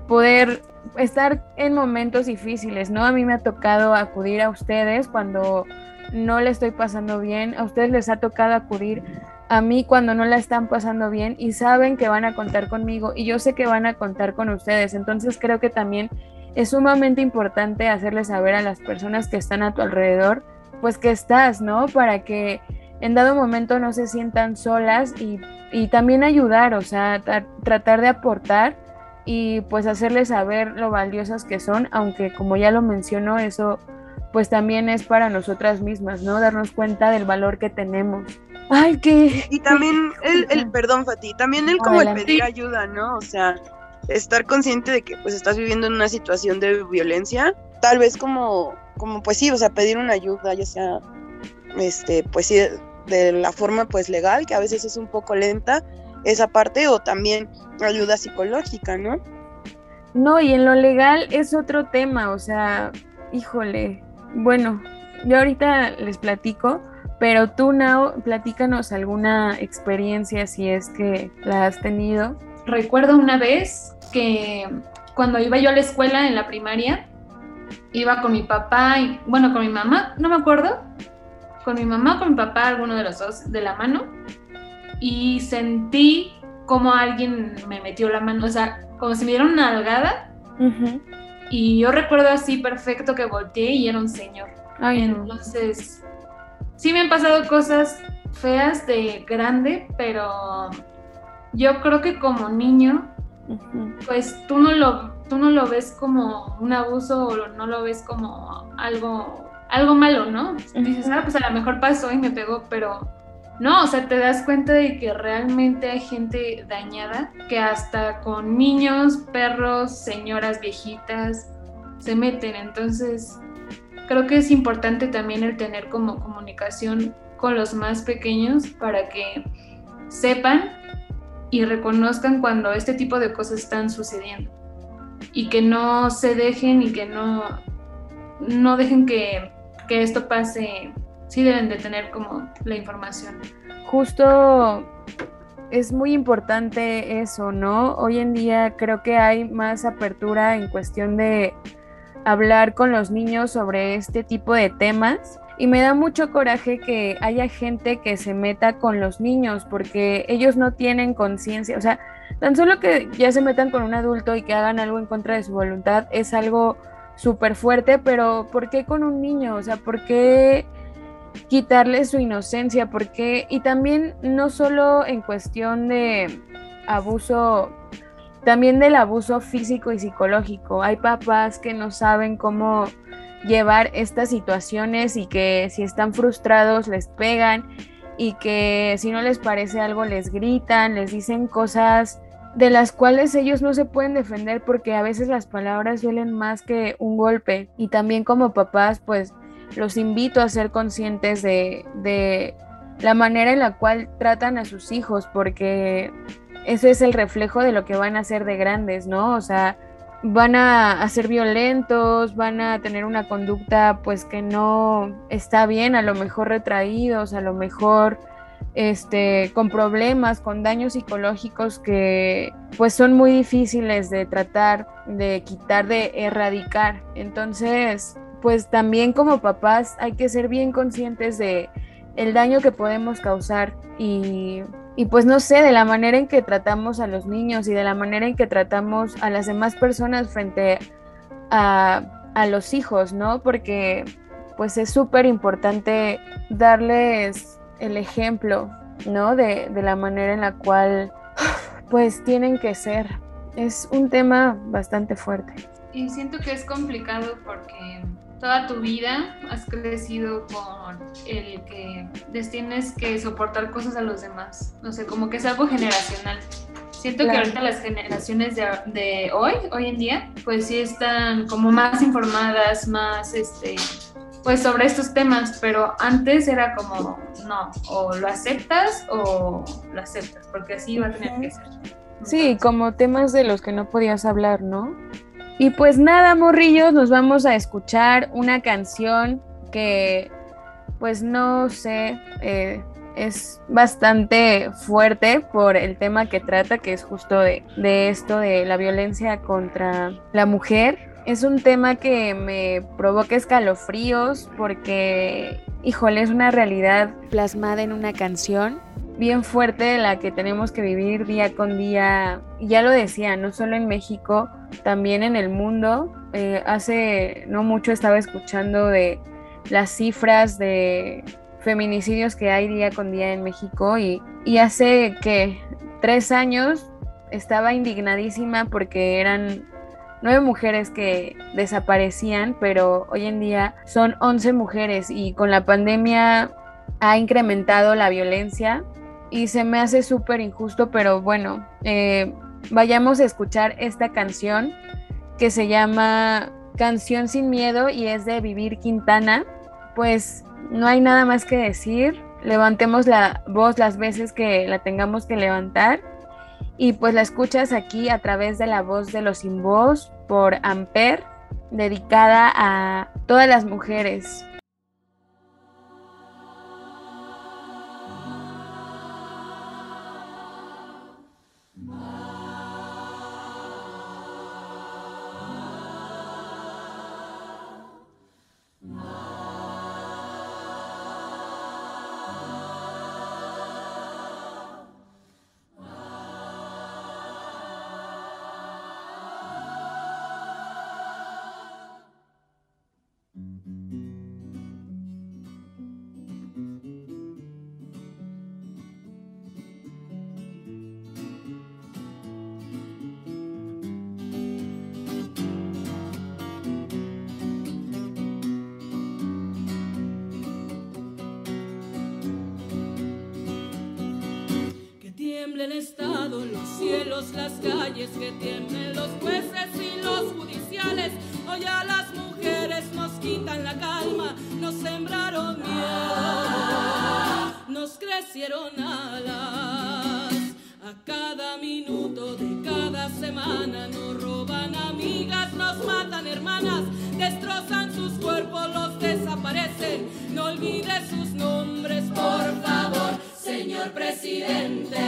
poder 0.08 0.62
estar 0.98 1.46
en 1.58 1.74
momentos 1.74 2.26
difíciles, 2.26 2.90
¿no? 2.90 3.06
A 3.06 3.12
mí 3.12 3.26
me 3.26 3.34
ha 3.34 3.40
tocado 3.40 3.94
acudir 3.94 4.42
a 4.42 4.50
ustedes 4.50 5.08
cuando 5.08 5.66
no 6.14 6.40
le 6.40 6.50
estoy 6.50 6.72
pasando 6.72 7.20
bien, 7.20 7.56
a 7.58 7.64
ustedes 7.64 7.92
les 7.92 8.10
ha 8.10 8.18
tocado 8.18 8.56
acudir 8.56 9.04
a 9.50 9.62
mí 9.62 9.84
cuando 9.84 10.14
no 10.14 10.26
la 10.26 10.38
están 10.38 10.68
pasando 10.68 11.10
bien 11.10 11.36
y 11.38 11.54
saben 11.54 11.98
que 11.98 12.08
van 12.08 12.26
a 12.26 12.36
contar 12.36 12.70
conmigo 12.70 13.14
y 13.16 13.26
yo 13.26 13.40
sé 13.40 13.54
que 13.54 13.66
van 13.66 13.86
a 13.86 13.96
contar 13.96 14.34
con 14.34 14.50
ustedes, 14.50 14.94
entonces 14.94 15.38
creo 15.40 15.60
que 15.60 15.70
también 15.70 16.10
es 16.56 16.70
sumamente 16.70 17.22
importante 17.22 17.88
hacerles 17.88 18.28
saber 18.28 18.56
a 18.56 18.62
las 18.62 18.80
personas 18.80 19.28
que 19.28 19.38
están 19.38 19.64
a 19.64 19.74
tu 19.74 19.82
alrededor, 19.82 20.44
pues 20.82 20.98
que 20.98 21.12
estás, 21.12 21.62
¿no? 21.62 21.88
Para 21.88 22.24
que 22.24 22.62
en 23.02 23.16
dado 23.16 23.36
momento 23.36 23.80
no 23.80 23.94
se 23.94 24.08
sientan 24.08 24.58
solas 24.58 25.14
y, 25.20 25.40
y 25.72 25.88
también 25.88 26.24
ayudar, 26.24 26.74
o 26.74 26.82
sea, 26.82 27.22
tra 27.24 27.46
tratar 27.64 28.02
de 28.02 28.10
aportar 28.10 28.78
y 29.26 29.62
pues 29.62 29.86
hacerles 29.86 30.30
saber 30.30 30.72
lo 30.76 30.90
valiosas 30.90 31.46
que 31.46 31.60
son, 31.60 31.88
aunque 31.92 32.34
como 32.34 32.58
ya 32.58 32.72
lo 32.72 32.82
mencionó, 32.82 33.38
eso 33.38 33.80
pues 34.34 34.50
también 34.50 34.90
es 34.90 35.04
para 35.04 35.30
nosotras 35.30 35.82
mismas, 35.82 36.22
¿no? 36.22 36.40
Darnos 36.40 36.72
cuenta 36.72 37.12
del 37.12 37.26
valor 37.26 37.58
que 37.58 37.70
tenemos. 37.70 38.40
Ay, 38.70 39.00
que... 39.00 39.46
Y 39.50 39.60
también 39.62 40.12
el, 40.24 40.46
el 40.50 40.70
perdón, 40.70 41.06
Fati, 41.06 41.34
también 41.34 41.70
el 41.70 41.78
como 41.78 42.02
el 42.02 42.14
pedir 42.14 42.44
ayuda, 42.44 42.86
¿no? 42.86 43.18
O 43.18 43.22
sea, 43.22 43.56
estar 44.08 44.46
consciente 44.46 44.92
de 44.92 45.02
que 45.02 45.18
pues 45.18 45.34
estás 45.34 45.58
viviendo 45.58 45.88
en 45.88 45.94
una 45.94 46.10
situación 46.10 46.60
de 46.60 46.84
violencia, 46.84 47.56
tal 47.82 47.98
vez 48.00 48.18
como 48.18 48.76
como 49.00 49.24
pues 49.24 49.38
sí, 49.38 49.50
o 49.50 49.58
sea, 49.58 49.70
pedir 49.72 49.98
una 49.98 50.14
ayuda, 50.14 50.54
ya 50.54 50.66
sea, 50.66 51.00
este, 51.80 52.24
pues 52.24 52.46
sí, 52.46 52.60
de 53.08 53.32
la 53.32 53.52
forma 53.52 53.86
pues 53.86 54.10
legal, 54.10 54.46
que 54.46 54.54
a 54.54 54.60
veces 54.60 54.86
es 54.86 54.98
un 54.98 55.08
poco 55.08 55.34
lenta 55.34 55.84
esa 56.26 56.48
parte, 56.48 56.88
o 56.88 57.00
también 57.00 57.50
ayuda 57.82 58.18
psicológica, 58.18 58.98
¿no? 58.98 59.18
No, 60.14 60.40
y 60.40 60.54
en 60.54 60.66
lo 60.66 60.76
legal 60.76 61.28
es 61.32 61.54
otro 61.54 61.88
tema, 61.88 62.32
o 62.32 62.38
sea, 62.38 62.92
híjole, 63.32 64.04
bueno, 64.36 64.82
yo 65.26 65.38
ahorita 65.38 65.92
les 65.92 66.18
platico, 66.18 66.82
pero 67.20 67.52
tú, 67.52 67.72
Nao, 67.72 68.16
platícanos 68.24 68.92
alguna 68.92 69.58
experiencia 69.60 70.46
si 70.46 70.70
es 70.70 70.90
que 70.90 71.32
la 71.44 71.68
has 71.68 71.80
tenido. 71.80 72.38
Recuerdo 72.66 73.18
una 73.18 73.38
vez 73.38 73.96
que 74.12 74.68
cuando 75.16 75.40
iba 75.40 75.58
yo 75.58 75.70
a 75.70 75.74
la 75.74 75.82
escuela 75.82 76.28
en 76.28 76.36
la 76.36 76.48
primaria, 76.48 77.08
iba 77.94 78.22
con 78.22 78.32
mi 78.32 78.44
papá 78.44 79.00
y, 79.00 79.20
bueno, 79.26 79.52
con 79.54 79.62
mi 79.62 79.70
mamá, 79.70 80.16
no 80.18 80.30
me 80.30 80.36
acuerdo, 80.36 80.82
con 81.66 81.76
mi 81.76 81.86
mamá 81.86 82.16
o 82.16 82.20
con 82.20 82.30
mi 82.30 82.36
papá, 82.36 82.68
alguno 82.68 82.96
de 82.96 83.04
los 83.04 83.20
dos, 83.20 83.52
de 83.52 83.62
la 83.62 83.76
mano, 83.76 84.04
y 85.00 85.40
sentí 85.40 86.34
como 86.66 86.94
alguien 86.94 87.56
me 87.68 87.82
metió 87.82 88.10
la 88.10 88.20
mano, 88.20 88.46
o 88.46 88.50
sea, 88.50 88.82
como 89.00 89.16
si 89.16 89.26
me 89.26 89.32
dieron 89.32 89.54
una 89.54 89.70
algada, 89.70 90.32
y 91.50 91.80
yo 91.80 91.92
recuerdo 91.92 92.30
así 92.30 92.58
perfecto 92.58 93.16
que 93.16 93.26
volteé 93.26 93.72
y 93.72 93.88
era 93.88 93.98
un 93.98 94.10
señor. 94.10 94.50
Entonces, 94.82 96.04
sí 96.76 96.94
me 96.94 97.02
han 97.02 97.10
pasado 97.10 97.48
cosas 97.48 98.02
feas 98.34 98.86
de 98.86 99.26
grande, 99.28 99.88
pero 99.98 100.70
yo 101.54 101.82
creo 101.82 102.02
que 102.02 102.20
como 102.20 102.50
niño, 102.50 103.10
pues 104.06 104.36
tú 104.48 104.58
no 104.60 104.72
lo 104.72 105.12
tú 105.30 105.38
no 105.38 105.50
lo 105.50 105.68
ves 105.68 105.96
como 106.00 106.58
un 106.60 106.74
abuso 106.74 107.28
o 107.28 107.48
no 107.50 107.68
lo 107.68 107.84
ves 107.84 108.04
como 108.06 108.72
algo 108.78 109.50
algo 109.70 109.94
malo, 109.94 110.26
¿no? 110.32 110.56
Dices, 110.56 111.08
ah, 111.12 111.22
pues 111.24 111.36
a 111.36 111.48
lo 111.48 111.52
mejor 111.54 111.80
pasó 111.80 112.12
y 112.12 112.18
me 112.18 112.32
pegó, 112.32 112.64
pero 112.70 113.08
no, 113.60 113.84
o 113.84 113.88
sea, 113.88 114.08
te 114.08 114.18
das 114.18 114.44
cuenta 114.44 114.74
de 114.74 114.98
que 114.98 115.14
realmente 115.14 115.90
hay 115.92 116.00
gente 116.00 116.66
dañada, 116.68 117.32
que 117.50 117.60
hasta 117.60 118.22
con 118.22 118.58
niños, 118.58 119.18
perros, 119.32 119.96
señoras 119.96 120.60
viejitas 120.62 121.52
se 122.00 122.16
meten. 122.16 122.56
Entonces, 122.56 123.38
creo 124.08 124.26
que 124.28 124.38
es 124.38 124.50
importante 124.50 125.08
también 125.08 125.44
el 125.44 125.58
tener 125.58 125.90
como 125.90 126.20
comunicación 126.20 127.14
con 127.38 127.56
los 127.56 127.74
más 127.74 128.02
pequeños 128.02 128.68
para 128.68 129.10
que 129.10 129.44
sepan 130.08 130.79
y 131.52 131.66
reconozcan 131.66 132.42
cuando 132.42 132.72
este 132.74 132.94
tipo 132.94 133.20
de 133.20 133.34
cosas 133.34 133.60
están 133.60 133.90
sucediendo 133.90 134.52
y 135.34 135.50
que 135.50 135.62
no 135.62 136.10
se 136.10 136.36
dejen 136.36 136.82
y 136.82 136.92
que 136.92 137.06
no, 137.06 137.44
no 138.40 138.78
dejen 138.78 139.06
que, 139.06 139.52
que 139.88 140.02
esto 140.02 140.28
pase, 140.28 140.94
sí 141.28 141.44
deben 141.44 141.70
de 141.70 141.78
tener 141.78 142.12
como 142.12 142.50
la 142.64 142.76
información. 142.76 143.36
Justo 143.88 144.88
es 145.72 145.92
muy 145.92 146.14
importante 146.14 147.22
eso, 147.22 147.52
¿no? 147.52 147.96
Hoy 147.96 148.20
en 148.20 148.34
día 148.34 148.76
creo 148.78 149.04
que 149.04 149.18
hay 149.18 149.46
más 149.46 149.86
apertura 149.86 150.56
en 150.56 150.68
cuestión 150.70 151.18
de 151.18 151.54
hablar 152.26 152.74
con 152.74 152.92
los 152.92 153.12
niños 153.12 153.52
sobre 153.52 153.96
este 153.96 154.24
tipo 154.24 154.54
de 154.54 154.70
temas 154.70 155.40
y 155.60 155.68
me 155.68 155.82
da 155.82 155.94
mucho 155.94 156.32
coraje 156.32 156.80
que 156.80 157.18
haya 157.20 157.50
gente 157.50 157.98
que 157.98 158.16
se 158.16 158.34
meta 158.34 158.80
con 158.80 159.02
los 159.02 159.20
niños 159.20 159.66
porque 159.70 160.26
ellos 160.30 160.56
no 160.56 160.74
tienen 160.74 161.14
conciencia. 161.14 161.78
O 161.78 161.82
sea, 161.82 162.00
tan 162.40 162.56
solo 162.56 162.80
que 162.80 163.10
ya 163.18 163.32
se 163.34 163.42
metan 163.42 163.70
con 163.70 163.84
un 163.84 163.94
adulto 163.94 164.38
y 164.38 164.42
que 164.42 164.54
hagan 164.54 164.80
algo 164.80 164.98
en 165.00 165.06
contra 165.06 165.36
de 165.36 165.44
su 165.44 165.52
voluntad 165.52 166.08
es 166.12 166.34
algo 166.34 166.78
súper 167.18 167.56
fuerte, 167.56 168.00
pero 168.00 168.48
¿por 168.50 168.70
qué 168.70 168.86
con 168.86 169.04
un 169.04 169.22
niño? 169.22 169.56
O 169.56 169.62
sea, 169.62 169.76
¿por 169.76 170.06
qué 170.06 170.66
quitarle 171.50 172.06
su 172.06 172.20
inocencia? 172.20 172.90
¿Por 172.90 173.10
qué? 173.10 173.46
Y 173.50 173.60
también 173.60 174.16
no 174.22 174.50
solo 174.50 175.06
en 175.06 175.22
cuestión 175.22 175.90
de 175.90 176.40
abuso, 176.88 177.70
también 178.46 178.80
del 178.80 178.96
abuso 178.96 179.42
físico 179.42 179.92
y 179.92 180.00
psicológico. 180.00 180.82
Hay 180.82 180.96
papás 180.96 181.60
que 181.60 181.74
no 181.74 181.92
saben 181.92 182.38
cómo 182.38 182.86
llevar 183.46 183.90
estas 183.94 184.30
situaciones 184.30 185.16
y 185.16 185.28
que 185.28 185.70
si 185.72 185.84
están 185.84 186.14
frustrados 186.14 186.88
les 186.88 187.08
pegan 187.08 187.68
y 188.18 188.34
que 188.34 188.96
si 188.98 189.12
no 189.12 189.22
les 189.22 189.40
parece 189.40 189.80
algo 189.80 190.06
les 190.06 190.32
gritan, 190.32 190.96
les 190.96 191.12
dicen 191.12 191.48
cosas 191.48 192.22
de 192.56 192.70
las 192.70 192.92
cuales 192.92 193.36
ellos 193.36 193.62
no 193.62 193.74
se 193.74 193.86
pueden 193.86 194.14
defender 194.14 194.64
porque 194.64 194.96
a 194.96 195.02
veces 195.02 195.28
las 195.28 195.46
palabras 195.48 196.02
duelen 196.02 196.32
más 196.32 196.62
que 196.62 196.96
un 197.00 197.16
golpe 197.16 197.70
y 197.78 197.88
también 197.88 198.24
como 198.24 198.54
papás 198.54 199.00
pues 199.00 199.34
los 199.76 199.98
invito 199.98 200.42
a 200.42 200.50
ser 200.50 200.72
conscientes 200.72 201.42
de, 201.42 201.86
de 201.96 202.56
la 203.00 203.14
manera 203.14 203.54
en 203.54 203.60
la 203.60 203.78
cual 203.78 204.10
tratan 204.18 204.58
a 204.58 204.66
sus 204.66 204.92
hijos 204.92 205.28
porque 205.32 206.12
ese 206.66 206.90
es 206.90 207.02
el 207.02 207.14
reflejo 207.14 207.62
de 207.62 207.72
lo 207.72 207.86
que 207.86 207.96
van 207.96 208.16
a 208.16 208.24
ser 208.24 208.46
de 208.46 208.58
grandes, 208.58 209.08
¿no? 209.08 209.36
O 209.36 209.42
sea, 209.42 209.78
van 210.22 210.56
a, 210.56 211.08
ser 211.10 211.28
violentos, 211.28 212.36
van 212.36 212.62
a 212.62 212.80
tener 212.80 213.06
una 213.06 213.28
conducta 213.28 214.00
pues 214.04 214.26
que 214.26 214.42
no 214.42 215.16
está 215.30 215.66
bien, 215.66 215.96
a 215.96 216.02
lo 216.02 216.14
mejor 216.16 216.50
retraídos, 216.50 217.34
a 217.34 217.42
lo 217.42 217.54
mejor 217.54 218.20
este, 218.76 219.52
con 219.54 219.70
problemas, 219.70 220.42
con 220.42 220.62
daños 220.62 220.94
psicológicos 220.94 221.80
que 221.80 222.54
pues 222.78 222.94
son 222.94 223.14
muy 223.14 223.32
difíciles 223.32 224.10
de 224.10 224.26
tratar, 224.26 224.88
de 225.08 225.42
quitar, 225.46 225.88
de 225.88 226.12
erradicar. 226.14 227.02
Entonces, 227.16 228.18
pues 228.42 228.70
también 228.70 229.14
como 229.14 229.40
papás 229.40 229.96
hay 230.00 230.14
que 230.14 230.30
ser 230.30 230.48
bien 230.48 230.72
conscientes 230.72 231.38
de 231.38 231.70
el 232.16 232.34
daño 232.34 232.60
que 232.60 232.72
podemos 232.72 233.22
causar 233.22 233.74
y 233.98 234.64
y 234.96 235.06
pues 235.06 235.26
no 235.26 235.40
sé, 235.40 235.62
de 235.62 235.72
la 235.72 235.86
manera 235.86 236.18
en 236.18 236.28
que 236.28 236.42
tratamos 236.42 237.00
a 237.00 237.08
los 237.08 237.26
niños 237.26 237.68
y 237.68 237.74
de 237.74 237.84
la 237.84 237.96
manera 237.96 238.28
en 238.28 238.36
que 238.36 238.48
tratamos 238.48 239.16
a 239.22 239.30
las 239.30 239.46
demás 239.46 239.76
personas 239.76 240.30
frente 240.30 240.80
a, 241.52 242.16
los 242.50 242.74
hijos, 242.74 243.12
¿no? 243.12 243.42
Porque 243.42 244.06
pues 244.56 244.78
es 244.78 244.90
súper 244.90 245.26
importante 245.26 246.22
darles 246.50 247.60
el 247.80 247.98
ejemplo, 247.98 248.70
¿no? 249.06 249.36
De, 249.36 249.70
de 249.70 249.82
la 249.82 249.98
manera 249.98 250.34
en 250.34 250.42
la 250.42 250.54
cual 250.54 251.12
pues 251.90 252.24
tienen 252.24 252.58
que 252.60 252.76
ser. 252.76 253.08
Es 253.56 253.90
un 253.92 254.10
tema 254.10 254.58
bastante 254.68 255.16
fuerte. 255.16 255.54
Y 255.92 256.10
siento 256.10 256.38
que 256.40 256.52
es 256.54 256.64
complicado 256.64 257.38
porque 257.44 258.04
toda 258.40 258.68
tu 258.68 258.80
vida 258.80 259.38
has 259.50 259.66
crecido 259.66 260.48
con 260.48 261.00
el 261.28 261.62
que 261.66 262.08
tienes 262.52 262.94
que 262.94 263.20
soportar 263.20 263.72
cosas 263.72 263.96
a 263.96 264.02
los 264.02 264.22
demás. 264.22 264.76
No 264.82 264.92
sé, 264.92 265.06
como 265.06 265.30
que 265.30 265.38
es 265.38 265.46
algo 265.46 265.68
generacional. 265.68 266.40
Siento 266.92 267.26
que 267.26 267.38
ahorita 267.38 267.62
las 267.62 267.80
generaciones 267.82 268.56
de, 268.56 269.32
hoy, 269.34 269.54
hoy 269.72 269.86
en 269.86 269.98
día, 269.98 270.30
pues 270.44 270.68
sí 270.68 270.80
están 270.80 271.48
como 271.48 271.72
más 271.72 272.02
informadas, 272.02 272.88
más, 272.90 273.34
este, 273.34 273.76
pues 274.44 274.64
sobre 274.64 274.86
estos 274.86 275.14
temas, 275.14 275.60
pero 275.62 275.96
antes 276.00 276.50
era 276.50 276.76
como, 276.76 277.18
no, 277.48 277.72
o 277.90 278.16
lo 278.16 278.28
aceptas 278.28 279.06
o 279.10 279.64
lo 279.94 280.02
aceptas, 280.02 280.46
porque 280.48 280.74
así 280.74 281.00
va 281.00 281.08
a 281.08 281.12
tener 281.12 281.40
que 281.40 281.52
ser. 281.52 281.64
Sí, 282.24 282.58
como 282.62 282.94
temas 282.94 283.32
de 283.32 283.46
los 283.46 283.62
que 283.62 283.72
no 283.72 283.90
podías 283.90 284.26
hablar, 284.26 284.62
¿no? 284.62 284.94
Y 285.60 285.72
pues 285.72 285.98
nada, 285.98 286.36
morrillos, 286.36 286.94
nos 286.94 287.10
vamos 287.10 287.46
a 287.46 287.54
escuchar 287.54 288.30
una 288.32 288.62
canción 288.62 289.42
que, 289.74 290.32
pues 291.00 291.22
no 291.22 291.70
sé, 291.70 292.18
eh, 292.42 292.82
es 293.18 293.60
bastante 293.68 294.72
fuerte 294.72 295.42
por 295.42 295.76
el 295.76 295.98
tema 295.98 296.28
que 296.28 296.40
trata, 296.40 296.78
que 296.78 296.94
es 296.94 297.04
justo 297.04 297.42
de, 297.42 297.64
de 297.76 298.08
esto, 298.08 298.40
de 298.40 298.64
la 298.64 298.78
violencia 298.78 299.42
contra 299.42 300.14
la 300.32 300.46
mujer. 300.46 300.98
Es 301.26 301.44
un 301.44 301.62
tema 301.62 301.96
que 301.96 302.34
me 302.34 302.82
provoca 302.96 303.36
escalofríos 303.36 304.50
porque, 304.56 305.60
híjole, 305.84 306.22
es 306.22 306.30
una 306.30 306.52
realidad 306.52 307.14
plasmada 307.30 307.82
en 307.84 307.94
una 307.94 308.14
canción 308.14 308.80
bien 309.20 309.44
fuerte 309.44 309.98
la 309.98 310.18
que 310.18 310.32
tenemos 310.32 310.72
que 310.72 310.82
vivir 310.82 311.26
día 311.26 311.54
con 311.54 311.78
día. 311.78 312.42
Ya 312.62 312.82
lo 312.82 312.90
decía, 312.90 313.36
no 313.36 313.52
solo 313.52 313.76
en 313.76 313.88
México, 313.88 314.50
también 314.84 315.24
en 315.24 315.36
el 315.36 315.50
mundo. 315.50 316.12
Eh, 316.34 316.64
hace 316.66 317.46
no 317.48 317.64
mucho 317.64 317.92
estaba 317.92 318.18
escuchando 318.18 318.88
de 318.88 319.20
las 319.70 319.92
cifras 319.92 320.58
de 320.58 321.24
feminicidios 321.60 322.36
que 322.36 322.50
hay 322.50 322.70
día 322.70 322.92
con 322.92 323.12
día 323.12 323.34
en 323.34 323.44
México 323.44 323.98
y, 323.98 324.22
y 324.46 324.58
hace 324.60 325.16
que 325.22 325.60
tres 326.02 326.32
años 326.32 326.90
estaba 327.32 327.74
indignadísima 327.74 328.66
porque 328.66 329.20
eran 329.20 329.66
nueve 330.22 330.42
mujeres 330.42 330.90
que 330.90 331.36
desaparecían, 331.56 332.56
pero 332.60 333.08
hoy 333.10 333.26
en 333.26 333.40
día 333.40 333.76
son 333.86 334.16
once 334.20 334.54
mujeres 334.54 335.10
y 335.10 335.34
con 335.34 335.52
la 335.52 335.66
pandemia 335.66 336.52
ha 337.00 337.18
incrementado 337.18 337.96
la 337.96 338.10
violencia 338.10 338.84
y 339.32 339.48
se 339.48 339.64
me 339.64 339.80
hace 339.80 340.04
súper 340.04 340.42
injusto, 340.42 340.90
pero 340.92 341.22
bueno, 341.22 341.66
eh, 341.84 342.34
vayamos 342.72 343.20
a 343.20 343.26
escuchar 343.26 343.76
esta 343.80 344.10
canción 344.10 344.74
que 345.38 345.52
se 345.52 345.68
llama 345.68 346.52
Canción 346.78 347.28
sin 347.28 347.50
miedo 347.50 347.90
y 347.90 348.08
es 348.08 348.26
de 348.26 348.42
Vivir 348.42 348.80
Quintana. 348.80 349.46
Pues 349.96 350.44
no 350.70 350.88
hay 350.88 351.02
nada 351.02 351.26
más 351.26 351.46
que 351.46 351.58
decir. 351.58 352.22
Levantemos 352.44 353.08
la 353.08 353.44
voz 353.48 353.78
las 353.78 353.98
veces 353.98 354.34
que 354.34 354.68
la 354.68 354.80
tengamos 354.80 355.26
que 355.26 355.36
levantar. 355.36 356.02
Y 356.82 356.94
pues 356.94 357.14
la 357.14 357.22
escuchas 357.22 357.74
aquí 357.74 358.08
a 358.08 358.20
través 358.20 358.58
de 358.58 358.66
la 358.66 358.82
voz 358.82 359.12
de 359.12 359.22
los 359.22 359.40
sin 359.40 359.62
voz 359.62 360.14
por 360.30 360.56
Amper, 360.64 361.26
dedicada 361.72 362.50
a 362.56 363.10
todas 363.28 363.50
las 363.50 363.66
mujeres. 363.66 364.46
Destrozan 437.18 437.94
sus 437.94 438.14
cuerpos, 438.14 438.70
los 438.74 439.00
desaparecen. 439.00 440.10
No 440.34 440.46
olvide 440.46 441.08
sus 441.10 441.30
nombres, 441.32 442.04
por 442.06 442.62
favor, 442.64 443.12
señor 443.42 443.92
presidente. 443.92 445.00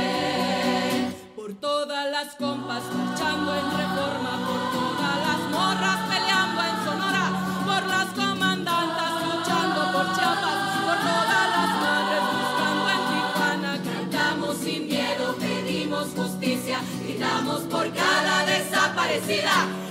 Por 1.35 1.53
todas 1.55 2.09
las 2.09 2.35
compas 2.35 2.83
marchando 2.95 3.53
en 3.53 3.65
reforma, 3.65 4.31
por 4.47 4.61
todas 4.79 5.17
las 5.27 5.41
morras 5.51 5.99
peleando 6.09 6.61
en 6.61 6.85
Sonora, 6.85 7.25
por 7.65 7.87
las 7.87 8.07
comandantas 8.13 9.11
luchando 9.25 9.91
por 9.91 10.05
Chiapas, 10.15 10.59
por 10.85 10.97
todas 11.09 11.45
las 11.57 11.71
madres 11.85 12.23
buscando 12.37 12.89
en 12.95 13.01
Tijuana. 13.11 13.71
Cantamos 13.83 14.57
sin 14.57 14.87
miedo, 14.87 15.35
pedimos 15.37 16.07
justicia, 16.15 16.79
gritamos 17.03 17.61
por 17.63 17.91
cada 17.93 18.45
desaparecida. 18.45 19.90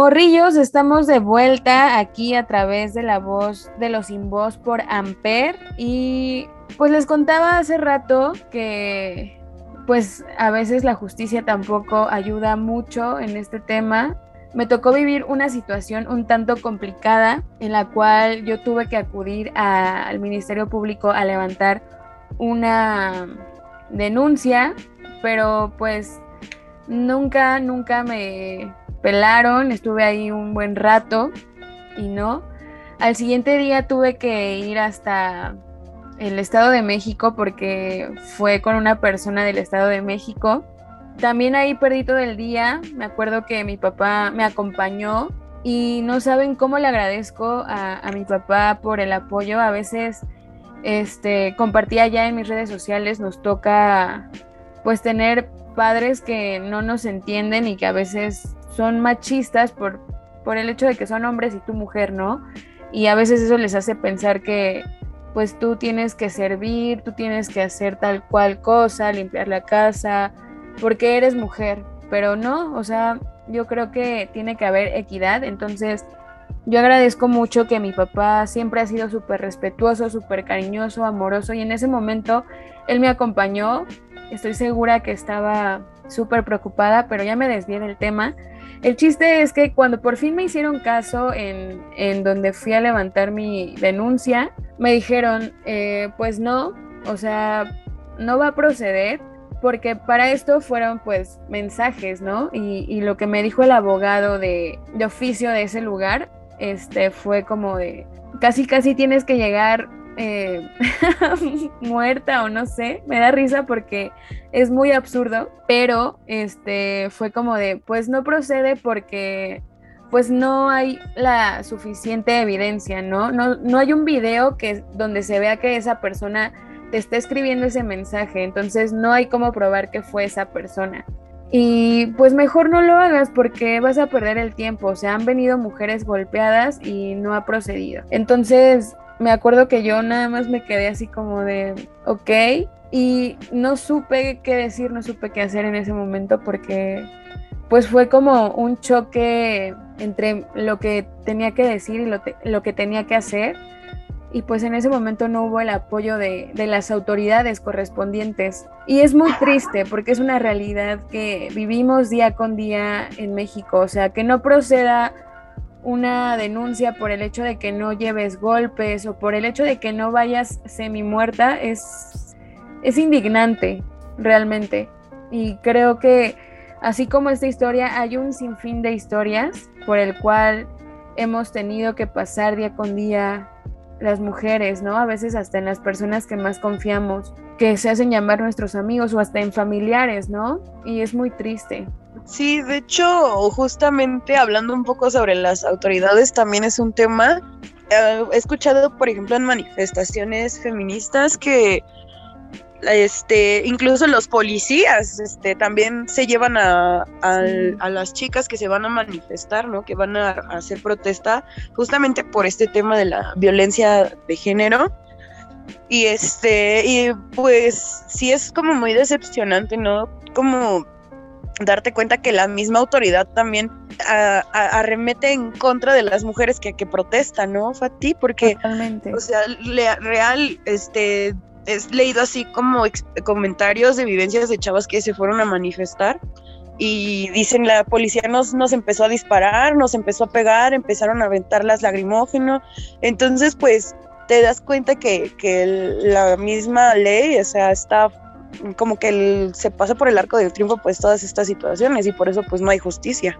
Morrillos, 0.00 0.56
estamos 0.56 1.06
de 1.06 1.18
vuelta 1.18 1.98
aquí 1.98 2.34
a 2.34 2.46
través 2.46 2.94
de 2.94 3.02
la 3.02 3.18
voz 3.18 3.70
de 3.78 3.90
los 3.90 4.06
sin 4.06 4.30
voz 4.30 4.56
por 4.56 4.80
Amper 4.88 5.58
y 5.76 6.48
pues 6.78 6.90
les 6.90 7.04
contaba 7.04 7.58
hace 7.58 7.76
rato 7.76 8.32
que 8.50 9.38
pues 9.86 10.24
a 10.38 10.50
veces 10.50 10.84
la 10.84 10.94
justicia 10.94 11.42
tampoco 11.44 12.08
ayuda 12.08 12.56
mucho 12.56 13.20
en 13.20 13.36
este 13.36 13.60
tema. 13.60 14.16
Me 14.54 14.64
tocó 14.64 14.94
vivir 14.94 15.24
una 15.24 15.50
situación 15.50 16.08
un 16.08 16.26
tanto 16.26 16.56
complicada 16.56 17.42
en 17.58 17.72
la 17.72 17.90
cual 17.90 18.46
yo 18.46 18.58
tuve 18.62 18.88
que 18.88 18.96
acudir 18.96 19.52
al 19.54 20.18
Ministerio 20.18 20.66
Público 20.66 21.10
a 21.10 21.26
levantar 21.26 21.82
una 22.38 23.26
denuncia, 23.90 24.72
pero 25.20 25.74
pues 25.76 26.22
nunca, 26.88 27.60
nunca 27.60 28.02
me 28.02 28.72
pelaron, 29.02 29.72
estuve 29.72 30.04
ahí 30.04 30.30
un 30.30 30.54
buen 30.54 30.76
rato 30.76 31.30
y 31.96 32.08
no. 32.08 32.42
Al 32.98 33.16
siguiente 33.16 33.56
día 33.56 33.86
tuve 33.86 34.16
que 34.16 34.58
ir 34.58 34.78
hasta 34.78 35.54
el 36.18 36.38
Estado 36.38 36.70
de 36.70 36.82
México 36.82 37.34
porque 37.34 38.12
fue 38.36 38.60
con 38.60 38.76
una 38.76 39.00
persona 39.00 39.44
del 39.44 39.58
Estado 39.58 39.88
de 39.88 40.02
México. 40.02 40.64
También 41.18 41.54
ahí 41.54 41.74
perdí 41.74 42.04
todo 42.04 42.18
el 42.18 42.36
día, 42.36 42.80
me 42.94 43.04
acuerdo 43.04 43.46
que 43.46 43.64
mi 43.64 43.76
papá 43.76 44.30
me 44.30 44.44
acompañó 44.44 45.28
y 45.62 46.00
no 46.04 46.20
saben 46.20 46.54
cómo 46.54 46.78
le 46.78 46.86
agradezco 46.86 47.64
a, 47.66 47.98
a 47.98 48.12
mi 48.12 48.24
papá 48.24 48.80
por 48.82 49.00
el 49.00 49.12
apoyo. 49.12 49.60
A 49.60 49.70
veces 49.70 50.24
este, 50.82 51.54
compartía 51.56 52.06
ya 52.06 52.26
en 52.26 52.36
mis 52.36 52.48
redes 52.48 52.70
sociales, 52.70 53.20
nos 53.20 53.42
toca 53.42 54.30
pues 54.84 55.02
tener 55.02 55.48
padres 55.74 56.20
que 56.20 56.58
no 56.58 56.82
nos 56.82 57.04
entienden 57.04 57.66
y 57.66 57.76
que 57.76 57.86
a 57.86 57.92
veces 57.92 58.56
son 58.70 59.00
machistas 59.00 59.72
por, 59.72 60.00
por 60.44 60.56
el 60.56 60.68
hecho 60.68 60.86
de 60.86 60.96
que 60.96 61.06
son 61.06 61.24
hombres 61.24 61.54
y 61.54 61.58
tú 61.60 61.74
mujer, 61.74 62.12
¿no? 62.12 62.44
Y 62.92 63.06
a 63.06 63.14
veces 63.14 63.40
eso 63.40 63.56
les 63.56 63.74
hace 63.74 63.94
pensar 63.94 64.42
que 64.42 64.84
pues 65.32 65.58
tú 65.58 65.76
tienes 65.76 66.14
que 66.14 66.28
servir, 66.28 67.02
tú 67.02 67.12
tienes 67.12 67.48
que 67.48 67.62
hacer 67.62 67.96
tal 67.96 68.26
cual 68.26 68.60
cosa, 68.60 69.12
limpiar 69.12 69.48
la 69.48 69.62
casa, 69.62 70.32
porque 70.80 71.16
eres 71.16 71.34
mujer, 71.34 71.84
pero 72.08 72.36
no, 72.36 72.74
o 72.74 72.82
sea, 72.82 73.20
yo 73.48 73.66
creo 73.66 73.92
que 73.92 74.28
tiene 74.32 74.56
que 74.56 74.66
haber 74.66 74.96
equidad, 74.96 75.44
entonces 75.44 76.04
yo 76.66 76.78
agradezco 76.78 77.28
mucho 77.28 77.66
que 77.66 77.80
mi 77.80 77.92
papá 77.92 78.46
siempre 78.46 78.80
ha 78.80 78.86
sido 78.86 79.08
súper 79.08 79.40
respetuoso, 79.40 80.10
súper 80.10 80.44
cariñoso, 80.44 81.04
amoroso 81.04 81.54
y 81.54 81.60
en 81.60 81.72
ese 81.72 81.86
momento 81.86 82.44
él 82.86 83.00
me 83.00 83.08
acompañó, 83.08 83.86
estoy 84.30 84.54
segura 84.54 85.00
que 85.00 85.12
estaba 85.12 85.82
súper 86.08 86.44
preocupada, 86.44 87.06
pero 87.08 87.22
ya 87.22 87.36
me 87.36 87.48
desvié 87.48 87.80
del 87.80 87.96
tema. 87.96 88.34
El 88.82 88.96
chiste 88.96 89.42
es 89.42 89.52
que 89.52 89.72
cuando 89.74 90.00
por 90.00 90.16
fin 90.16 90.34
me 90.34 90.44
hicieron 90.44 90.80
caso 90.80 91.32
en, 91.34 91.82
en 91.96 92.24
donde 92.24 92.52
fui 92.52 92.72
a 92.72 92.80
levantar 92.80 93.30
mi 93.30 93.74
denuncia, 93.76 94.52
me 94.78 94.92
dijeron, 94.92 95.52
eh, 95.66 96.10
pues 96.16 96.40
no, 96.40 96.72
o 97.06 97.16
sea, 97.16 97.84
no 98.18 98.38
va 98.38 98.48
a 98.48 98.54
proceder 98.54 99.20
porque 99.60 99.96
para 99.96 100.30
esto 100.30 100.60
fueron 100.60 101.00
pues 101.00 101.38
mensajes, 101.48 102.22
¿no? 102.22 102.48
Y, 102.52 102.86
y 102.88 103.02
lo 103.02 103.16
que 103.16 103.26
me 103.26 103.42
dijo 103.42 103.62
el 103.62 103.72
abogado 103.72 104.38
de, 104.38 104.78
de, 104.94 105.04
oficio 105.04 105.50
de 105.50 105.62
ese 105.62 105.82
lugar, 105.82 106.30
este, 106.58 107.10
fue 107.10 107.44
como 107.44 107.76
de, 107.76 108.06
casi, 108.40 108.66
casi 108.66 108.94
tienes 108.94 109.24
que 109.24 109.36
llegar 109.36 109.88
eh, 110.22 110.68
muerta 111.80 112.44
o 112.44 112.50
no 112.50 112.66
sé, 112.66 113.02
me 113.06 113.18
da 113.18 113.30
risa 113.30 113.64
porque 113.64 114.12
es 114.52 114.70
muy 114.70 114.92
absurdo, 114.92 115.50
pero 115.66 116.18
este, 116.26 117.08
fue 117.08 117.32
como 117.32 117.56
de, 117.56 117.78
pues 117.78 118.10
no 118.10 118.22
procede 118.22 118.76
porque 118.76 119.62
pues 120.10 120.30
no 120.30 120.68
hay 120.68 120.98
la 121.16 121.64
suficiente 121.64 122.38
evidencia, 122.42 123.00
¿no? 123.00 123.32
No, 123.32 123.54
no 123.54 123.78
hay 123.78 123.94
un 123.94 124.04
video 124.04 124.58
que, 124.58 124.84
donde 124.92 125.22
se 125.22 125.38
vea 125.38 125.56
que 125.56 125.76
esa 125.76 126.02
persona 126.02 126.52
te 126.90 126.98
está 126.98 127.16
escribiendo 127.16 127.64
ese 127.64 127.82
mensaje, 127.82 128.44
entonces 128.44 128.92
no 128.92 129.12
hay 129.12 129.26
cómo 129.26 129.52
probar 129.52 129.90
que 129.90 130.02
fue 130.02 130.24
esa 130.24 130.50
persona. 130.50 131.06
Y 131.50 132.08
pues 132.18 132.34
mejor 132.34 132.68
no 132.68 132.82
lo 132.82 132.96
hagas 132.96 133.30
porque 133.30 133.80
vas 133.80 133.96
a 133.96 134.08
perder 134.08 134.36
el 134.36 134.54
tiempo, 134.54 134.88
o 134.88 134.96
sea, 134.96 135.14
han 135.14 135.24
venido 135.24 135.56
mujeres 135.56 136.04
golpeadas 136.04 136.78
y 136.84 137.14
no 137.14 137.34
ha 137.34 137.46
procedido. 137.46 138.04
Entonces, 138.10 138.96
me 139.20 139.30
acuerdo 139.30 139.68
que 139.68 139.82
yo 139.82 140.02
nada 140.02 140.28
más 140.28 140.48
me 140.48 140.64
quedé 140.64 140.88
así 140.88 141.06
como 141.06 141.42
de, 141.42 141.74
ok, 142.06 142.68
y 142.90 143.36
no 143.52 143.76
supe 143.76 144.40
qué 144.42 144.56
decir, 144.56 144.90
no 144.90 145.02
supe 145.02 145.30
qué 145.30 145.42
hacer 145.42 145.66
en 145.66 145.74
ese 145.74 145.92
momento 145.92 146.40
porque 146.40 147.06
pues 147.68 147.86
fue 147.86 148.08
como 148.08 148.48
un 148.52 148.80
choque 148.80 149.74
entre 149.98 150.46
lo 150.54 150.78
que 150.78 151.06
tenía 151.24 151.52
que 151.52 151.62
decir 151.64 152.00
y 152.00 152.06
lo, 152.06 152.20
lo, 152.44 152.62
que 152.62 152.72
tenía 152.72 153.06
que 153.06 153.14
hacer. 153.14 153.56
Y 154.32 154.42
pues 154.42 154.62
en 154.62 154.74
ese 154.74 154.88
momento 154.88 155.28
no 155.28 155.44
hubo 155.44 155.60
el 155.60 155.68
apoyo 155.68 156.16
de, 156.16 156.50
de, 156.54 156.66
las 156.66 156.90
autoridades 156.90 157.60
correspondientes. 157.60 158.66
Y 158.86 159.00
es 159.00 159.14
muy 159.14 159.32
triste 159.34 159.84
porque 159.84 160.12
es 160.12 160.18
una 160.18 160.38
realidad 160.38 160.98
que 161.10 161.48
vivimos 161.54 162.10
día 162.10 162.34
con 162.34 162.56
día 162.56 163.08
en 163.18 163.34
México. 163.34 163.78
O 163.80 163.88
sea, 163.88 164.10
que 164.10 164.24
no 164.24 164.40
proceda 164.40 165.12
una 165.82 166.36
denuncia 166.36 166.94
por 166.94 167.10
el 167.10 167.22
hecho 167.22 167.42
de 167.42 167.56
que 167.56 167.72
no 167.72 167.92
lleves 167.92 168.40
golpes 168.40 169.06
o 169.06 169.18
por 169.18 169.34
el 169.34 169.44
hecho 169.44 169.64
de 169.64 169.78
que 169.78 169.92
no 169.92 170.12
vayas 170.12 170.60
semi 170.66 171.02
muerta 171.02 171.60
es, 171.60 172.36
es 172.82 172.98
indignante 172.98 173.82
realmente. 174.18 174.88
Y 175.30 175.56
creo 175.56 175.98
que 175.98 176.36
Así 176.80 177.06
como 177.06 177.28
esta 177.28 177.46
historia, 177.46 178.00
hay 178.00 178.16
un 178.16 178.32
sinfín 178.32 178.80
de 178.80 178.92
historias 178.92 179.68
por 179.84 179.98
el 179.98 180.18
cual 180.18 180.66
hemos 181.16 181.52
tenido 181.52 181.94
que 181.94 182.06
pasar 182.06 182.56
día 182.56 182.74
con 182.74 182.96
día 182.96 183.50
las 184.00 184.18
mujeres, 184.18 184.82
¿no? 184.82 184.96
A 184.96 185.04
veces 185.04 185.34
hasta 185.34 185.58
en 185.58 185.66
las 185.66 185.78
personas 185.78 186.26
que 186.26 186.38
más 186.38 186.58
confiamos, 186.58 187.34
que 187.58 187.76
se 187.76 187.90
hacen 187.90 188.10
llamar 188.10 188.40
nuestros 188.40 188.74
amigos 188.74 189.12
o 189.12 189.20
hasta 189.20 189.40
en 189.40 189.52
familiares, 189.52 190.30
¿no? 190.30 190.60
Y 190.86 191.02
es 191.02 191.12
muy 191.14 191.30
triste. 191.30 191.86
Sí, 192.24 192.62
de 192.62 192.78
hecho, 192.78 193.50
justamente 193.50 194.36
hablando 194.36 194.72
un 194.72 194.84
poco 194.84 195.10
sobre 195.10 195.34
las 195.34 195.64
autoridades, 195.64 196.32
también 196.32 196.64
es 196.64 196.78
un 196.78 196.92
tema. 196.92 197.40
Eh, 197.90 198.24
he 198.32 198.36
escuchado, 198.36 198.96
por 198.96 199.08
ejemplo, 199.08 199.36
en 199.36 199.44
manifestaciones 199.44 200.60
feministas 200.62 201.36
que 201.36 201.82
este, 202.82 203.62
incluso 203.66 204.06
los 204.06 204.28
policías 204.28 205.20
este, 205.20 205.54
también 205.54 206.08
se 206.08 206.26
llevan 206.26 206.56
a, 206.56 207.02
a, 207.22 207.46
sí. 207.46 207.76
a, 207.78 207.90
las 207.90 208.12
chicas 208.12 208.48
que 208.48 208.56
se 208.56 208.68
van 208.68 208.84
a 208.84 208.88
manifestar, 208.88 209.68
¿no? 209.68 209.84
Que 209.84 209.94
van 209.94 210.16
a, 210.16 210.30
a, 210.30 210.56
hacer 210.56 210.82
protesta 210.82 211.44
justamente 211.74 212.24
por 212.24 212.46
este 212.46 212.66
tema 212.66 212.96
de 212.96 213.06
la 213.06 213.32
violencia 213.36 214.12
de 214.26 214.36
género. 214.36 214.92
Y 215.88 216.06
este, 216.06 216.82
y 216.84 217.12
pues 217.34 218.04
sí 218.08 218.32
es 218.32 218.50
como 218.52 218.74
muy 218.74 218.92
decepcionante, 218.92 219.76
¿no? 219.76 220.08
Como 220.34 220.86
darte 221.58 221.92
cuenta 221.92 222.22
que 222.22 222.32
la 222.32 222.48
misma 222.48 222.78
autoridad 222.78 223.26
también 223.28 223.70
arremete 224.52 225.32
en 225.32 225.52
contra 225.52 225.92
de 225.94 226.02
las 226.02 226.24
mujeres 226.24 226.60
que, 226.60 226.72
que 226.72 226.86
protestan, 226.86 227.52
¿no, 227.52 227.74
Fati? 227.74 228.14
Porque, 228.14 228.54
Totalmente. 228.54 229.14
o 229.14 229.20
sea, 229.20 229.40
le, 229.46 229.94
real, 229.96 230.60
este, 230.64 231.34
he 231.66 231.78
leído 231.90 232.22
así 232.22 232.44
como 232.46 232.84
comentarios 233.24 233.96
de 233.96 234.04
vivencias 234.04 234.48
de 234.48 234.58
chavas 234.58 234.86
que 234.86 235.02
se 235.02 235.14
fueron 235.14 235.40
a 235.40 235.44
manifestar 235.44 236.20
y 236.78 237.28
dicen 237.30 237.66
la 237.66 237.84
policía 237.84 238.22
nos, 238.28 238.54
nos 238.54 238.72
empezó 238.72 239.04
a 239.04 239.08
disparar, 239.08 239.76
nos 239.76 239.92
empezó 239.94 240.24
a 240.24 240.30
pegar, 240.30 240.72
empezaron 240.72 241.20
a 241.20 241.26
aventar 241.26 241.62
las 241.62 241.82
lagrimógeno, 241.82 242.62
entonces 243.02 243.54
pues 243.54 243.94
te 244.28 244.40
das 244.40 244.62
cuenta 244.62 244.94
que, 244.94 245.30
que 245.36 245.66
la 245.66 246.38
misma 246.38 246.94
ley, 246.94 247.38
o 247.38 247.44
sea, 247.44 247.70
está 247.70 248.10
como 248.76 248.96
que 248.96 249.08
el, 249.08 249.54
se 249.54 249.70
pasa 249.70 249.94
por 249.94 250.08
el 250.08 250.18
arco 250.18 250.36
del 250.36 250.52
triunfo 250.52 250.76
pues 250.78 250.98
todas 250.98 251.22
estas 251.22 251.46
situaciones 251.46 252.06
y 252.06 252.12
por 252.12 252.28
eso 252.28 252.42
pues 252.48 252.60
no 252.60 252.70
hay 252.70 252.78
justicia. 252.78 253.38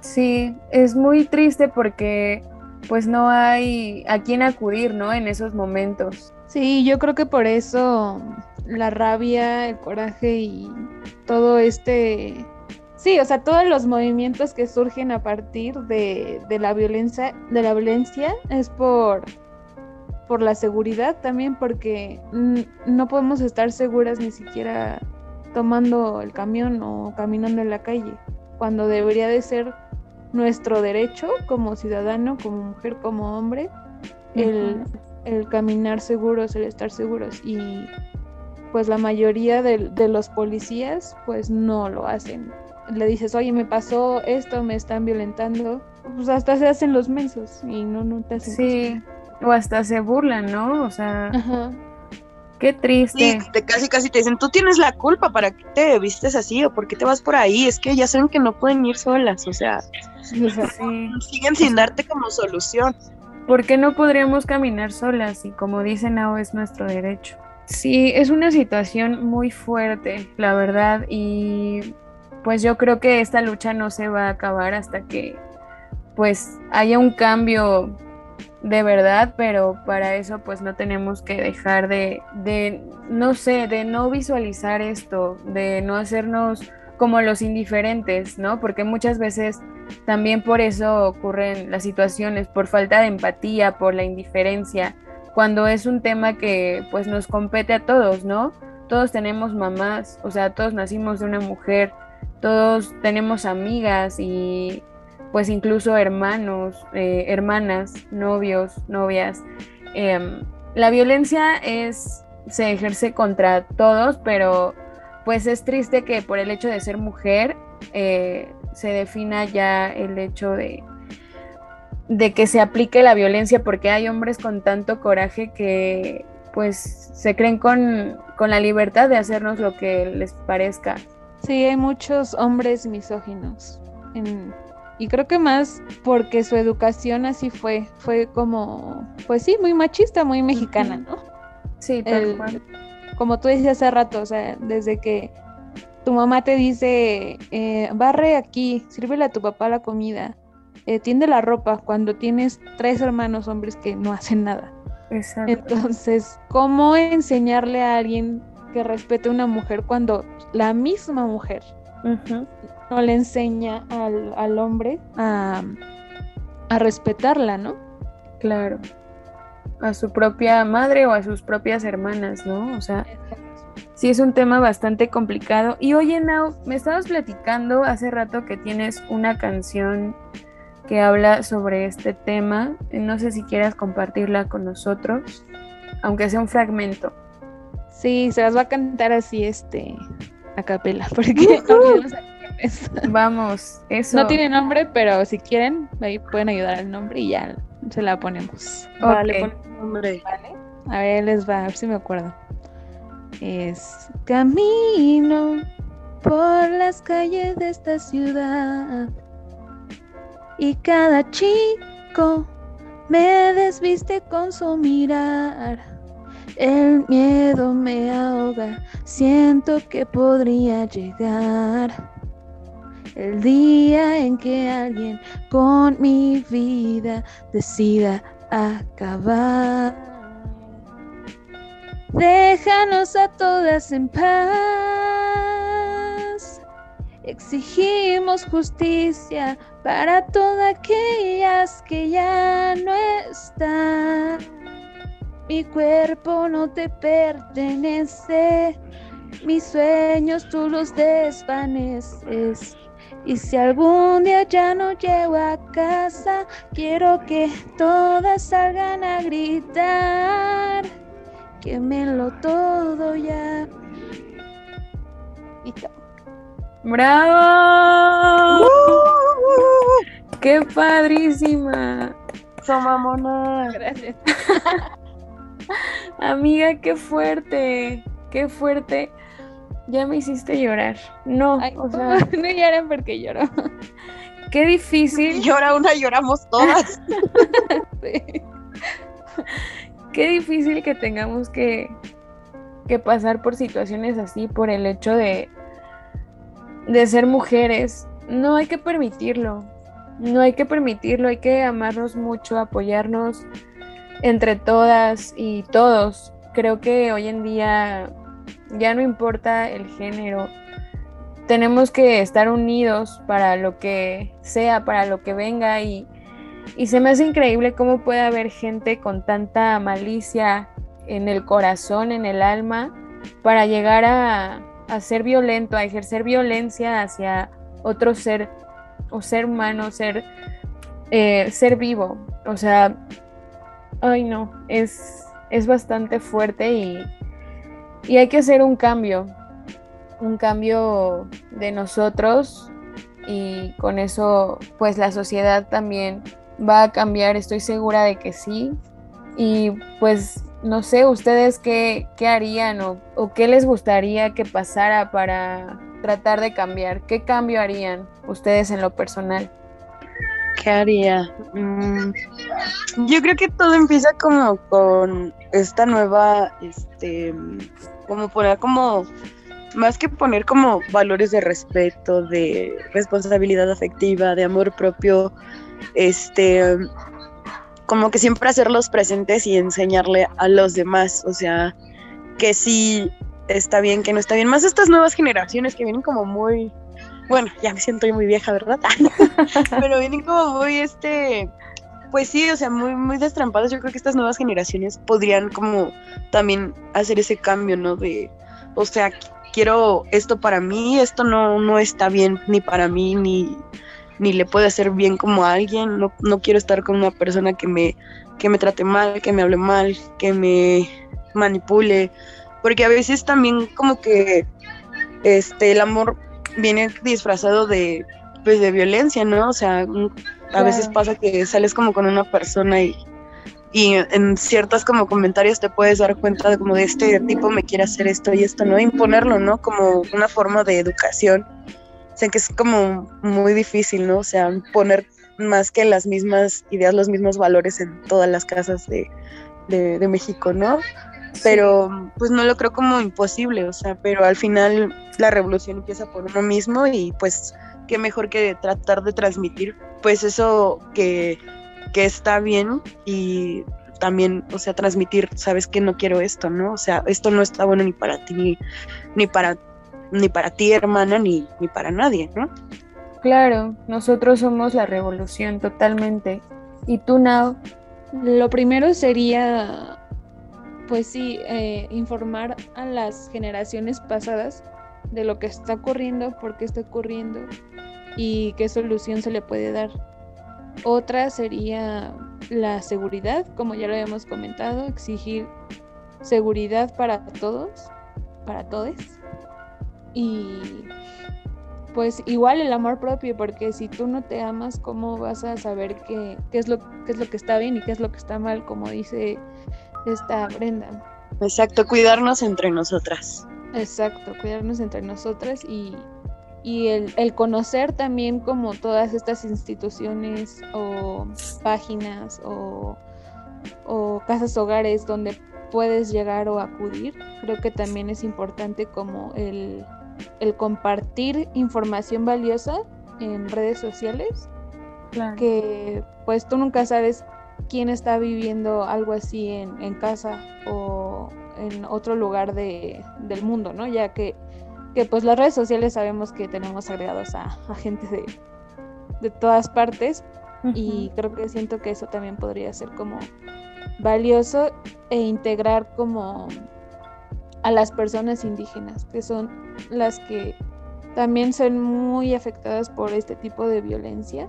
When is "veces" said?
89.18-89.60, 412.88-413.24, 420.62-420.88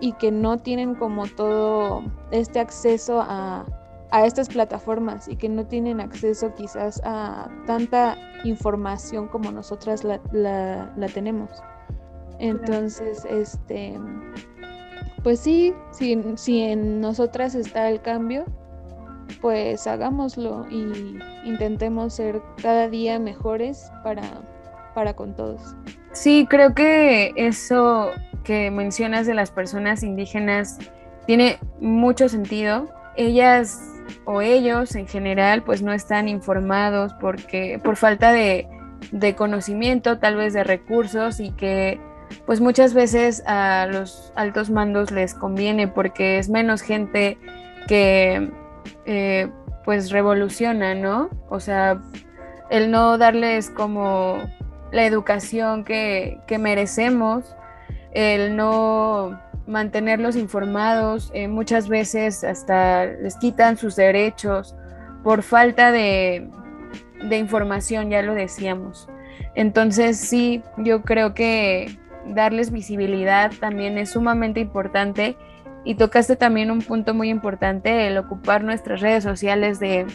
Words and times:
y 0.00 0.12
que 0.14 0.30
no 0.30 0.58
tienen 0.58 0.94
como 0.94 1.26
todo 1.26 2.02
este 2.30 2.60
acceso 2.60 3.20
a, 3.20 3.64
a 4.10 4.26
estas 4.26 4.48
plataformas 4.48 5.28
y 5.28 5.36
que 5.36 5.48
no 5.48 5.66
tienen 5.66 6.00
acceso 6.00 6.54
quizás 6.54 7.00
a 7.04 7.48
tanta 7.66 8.16
información 8.44 9.28
como 9.28 9.50
nosotras 9.50 10.04
la, 10.04 10.20
la, 10.32 10.92
la 10.96 11.06
tenemos. 11.08 11.50
Entonces, 12.38 13.24
este, 13.28 13.98
pues 15.22 15.40
sí, 15.40 15.74
si, 15.90 16.22
si 16.36 16.62
en 16.62 17.00
nosotras 17.00 17.54
está 17.54 17.88
el 17.88 18.00
cambio, 18.02 18.44
pues 19.40 19.86
hagámoslo 19.86 20.66
y 20.70 21.18
intentemos 21.44 22.14
ser 22.14 22.40
cada 22.62 22.88
día 22.88 23.18
mejores 23.18 23.90
para, 24.04 24.22
para 24.96 25.12
con 25.12 25.36
todos. 25.36 25.76
Sí, 26.12 26.46
creo 26.48 26.74
que 26.74 27.34
eso 27.36 28.12
que 28.44 28.70
mencionas 28.70 29.26
de 29.26 29.34
las 29.34 29.50
personas 29.50 30.02
indígenas 30.02 30.78
tiene 31.26 31.58
mucho 31.80 32.30
sentido. 32.30 32.88
Ellas 33.14 33.78
o 34.24 34.40
ellos 34.40 34.96
en 34.96 35.06
general 35.06 35.62
pues 35.64 35.82
no 35.82 35.92
están 35.92 36.28
informados 36.28 37.12
porque 37.20 37.78
por 37.84 37.96
falta 37.96 38.32
de, 38.32 38.66
de 39.12 39.34
conocimiento, 39.34 40.18
tal 40.18 40.36
vez 40.36 40.54
de 40.54 40.64
recursos 40.64 41.40
y 41.40 41.50
que 41.50 42.00
pues 42.46 42.62
muchas 42.62 42.94
veces 42.94 43.42
a 43.46 43.86
los 43.92 44.32
altos 44.34 44.70
mandos 44.70 45.10
les 45.10 45.34
conviene 45.34 45.88
porque 45.88 46.38
es 46.38 46.48
menos 46.48 46.80
gente 46.80 47.36
que 47.86 48.50
eh, 49.04 49.50
pues 49.84 50.10
revoluciona, 50.10 50.94
¿no? 50.94 51.28
O 51.50 51.60
sea, 51.60 52.00
el 52.70 52.90
no 52.90 53.18
darles 53.18 53.68
como 53.68 54.38
la 54.96 55.04
educación 55.04 55.84
que, 55.84 56.40
que 56.46 56.58
merecemos, 56.58 57.54
el 58.12 58.56
no 58.56 59.38
mantenerlos 59.66 60.36
informados, 60.36 61.30
eh, 61.34 61.48
muchas 61.48 61.88
veces 61.88 62.42
hasta 62.44 63.04
les 63.04 63.36
quitan 63.36 63.76
sus 63.76 63.94
derechos 63.94 64.74
por 65.22 65.42
falta 65.42 65.92
de, 65.92 66.48
de 67.28 67.36
información, 67.36 68.10
ya 68.10 68.22
lo 68.22 68.34
decíamos. 68.34 69.08
Entonces 69.54 70.18
sí, 70.18 70.62
yo 70.78 71.02
creo 71.02 71.34
que 71.34 71.98
darles 72.26 72.70
visibilidad 72.70 73.52
también 73.60 73.98
es 73.98 74.10
sumamente 74.10 74.60
importante 74.60 75.36
y 75.84 75.96
tocaste 75.96 76.36
también 76.36 76.70
un 76.70 76.80
punto 76.80 77.12
muy 77.12 77.28
importante, 77.28 78.06
el 78.06 78.16
ocupar 78.16 78.64
nuestras 78.64 79.00
redes 79.00 79.22
sociales 79.22 79.78
de, 79.78 80.06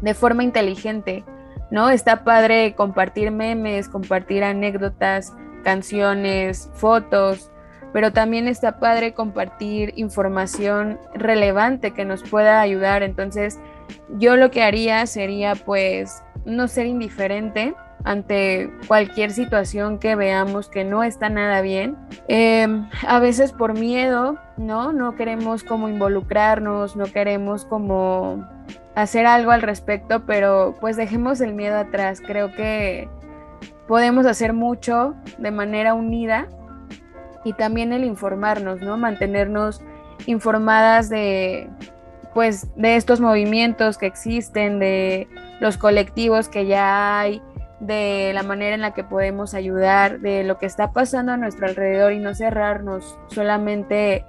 de 0.00 0.14
forma 0.14 0.42
inteligente, 0.42 1.22
¿no? 1.70 1.90
Está 1.90 2.24
padre 2.24 2.74
compartir 2.74 3.30
memes, 3.30 3.88
compartir 3.88 4.44
anécdotas, 4.44 5.32
canciones, 5.62 6.70
fotos, 6.74 7.50
pero 7.92 8.12
también 8.12 8.48
está 8.48 8.78
padre 8.78 9.14
compartir 9.14 9.92
información 9.96 10.98
relevante 11.14 11.92
que 11.92 12.04
nos 12.04 12.22
pueda 12.22 12.60
ayudar. 12.60 13.02
Entonces, 13.02 13.58
yo 14.18 14.36
lo 14.36 14.50
que 14.50 14.62
haría 14.62 15.06
sería 15.06 15.54
pues 15.54 16.22
no 16.44 16.68
ser 16.68 16.86
indiferente 16.86 17.74
ante 18.04 18.70
cualquier 18.86 19.30
situación 19.30 19.98
que 19.98 20.16
veamos 20.16 20.68
que 20.68 20.84
no 20.84 21.02
está 21.02 21.28
nada 21.28 21.60
bien. 21.60 21.96
Eh, 22.28 22.66
a 23.06 23.18
veces 23.18 23.52
por 23.52 23.78
miedo, 23.78 24.38
¿no? 24.56 24.92
No 24.92 25.14
queremos 25.16 25.64
como 25.64 25.88
involucrarnos, 25.88 26.96
no 26.96 27.04
queremos 27.06 27.64
como 27.64 28.46
hacer 28.94 29.26
algo 29.26 29.50
al 29.50 29.62
respecto, 29.62 30.24
pero 30.26 30.74
pues 30.80 30.96
dejemos 30.96 31.40
el 31.40 31.54
miedo 31.54 31.78
atrás. 31.78 32.20
Creo 32.20 32.52
que 32.52 33.08
podemos 33.86 34.26
hacer 34.26 34.52
mucho 34.52 35.14
de 35.38 35.50
manera 35.50 35.94
unida 35.94 36.48
y 37.44 37.52
también 37.52 37.92
el 37.92 38.04
informarnos, 38.04 38.80
¿no? 38.80 38.96
Mantenernos 38.96 39.82
informadas 40.26 41.08
de 41.08 41.68
pues 42.34 42.68
de 42.76 42.94
estos 42.94 43.20
movimientos 43.20 43.98
que 43.98 44.06
existen, 44.06 44.78
de 44.78 45.26
los 45.58 45.76
colectivos 45.76 46.48
que 46.48 46.66
ya 46.66 47.18
hay, 47.18 47.42
de 47.80 48.32
la 48.34 48.42
manera 48.42 48.74
en 48.74 48.82
la 48.82 48.92
que 48.92 49.04
podemos 49.04 49.54
ayudar, 49.54 50.20
de 50.20 50.44
lo 50.44 50.58
que 50.58 50.66
está 50.66 50.92
pasando 50.92 51.32
a 51.32 51.36
nuestro 51.36 51.66
alrededor 51.66 52.12
y 52.12 52.18
no 52.18 52.34
cerrarnos 52.34 53.18
solamente 53.28 54.24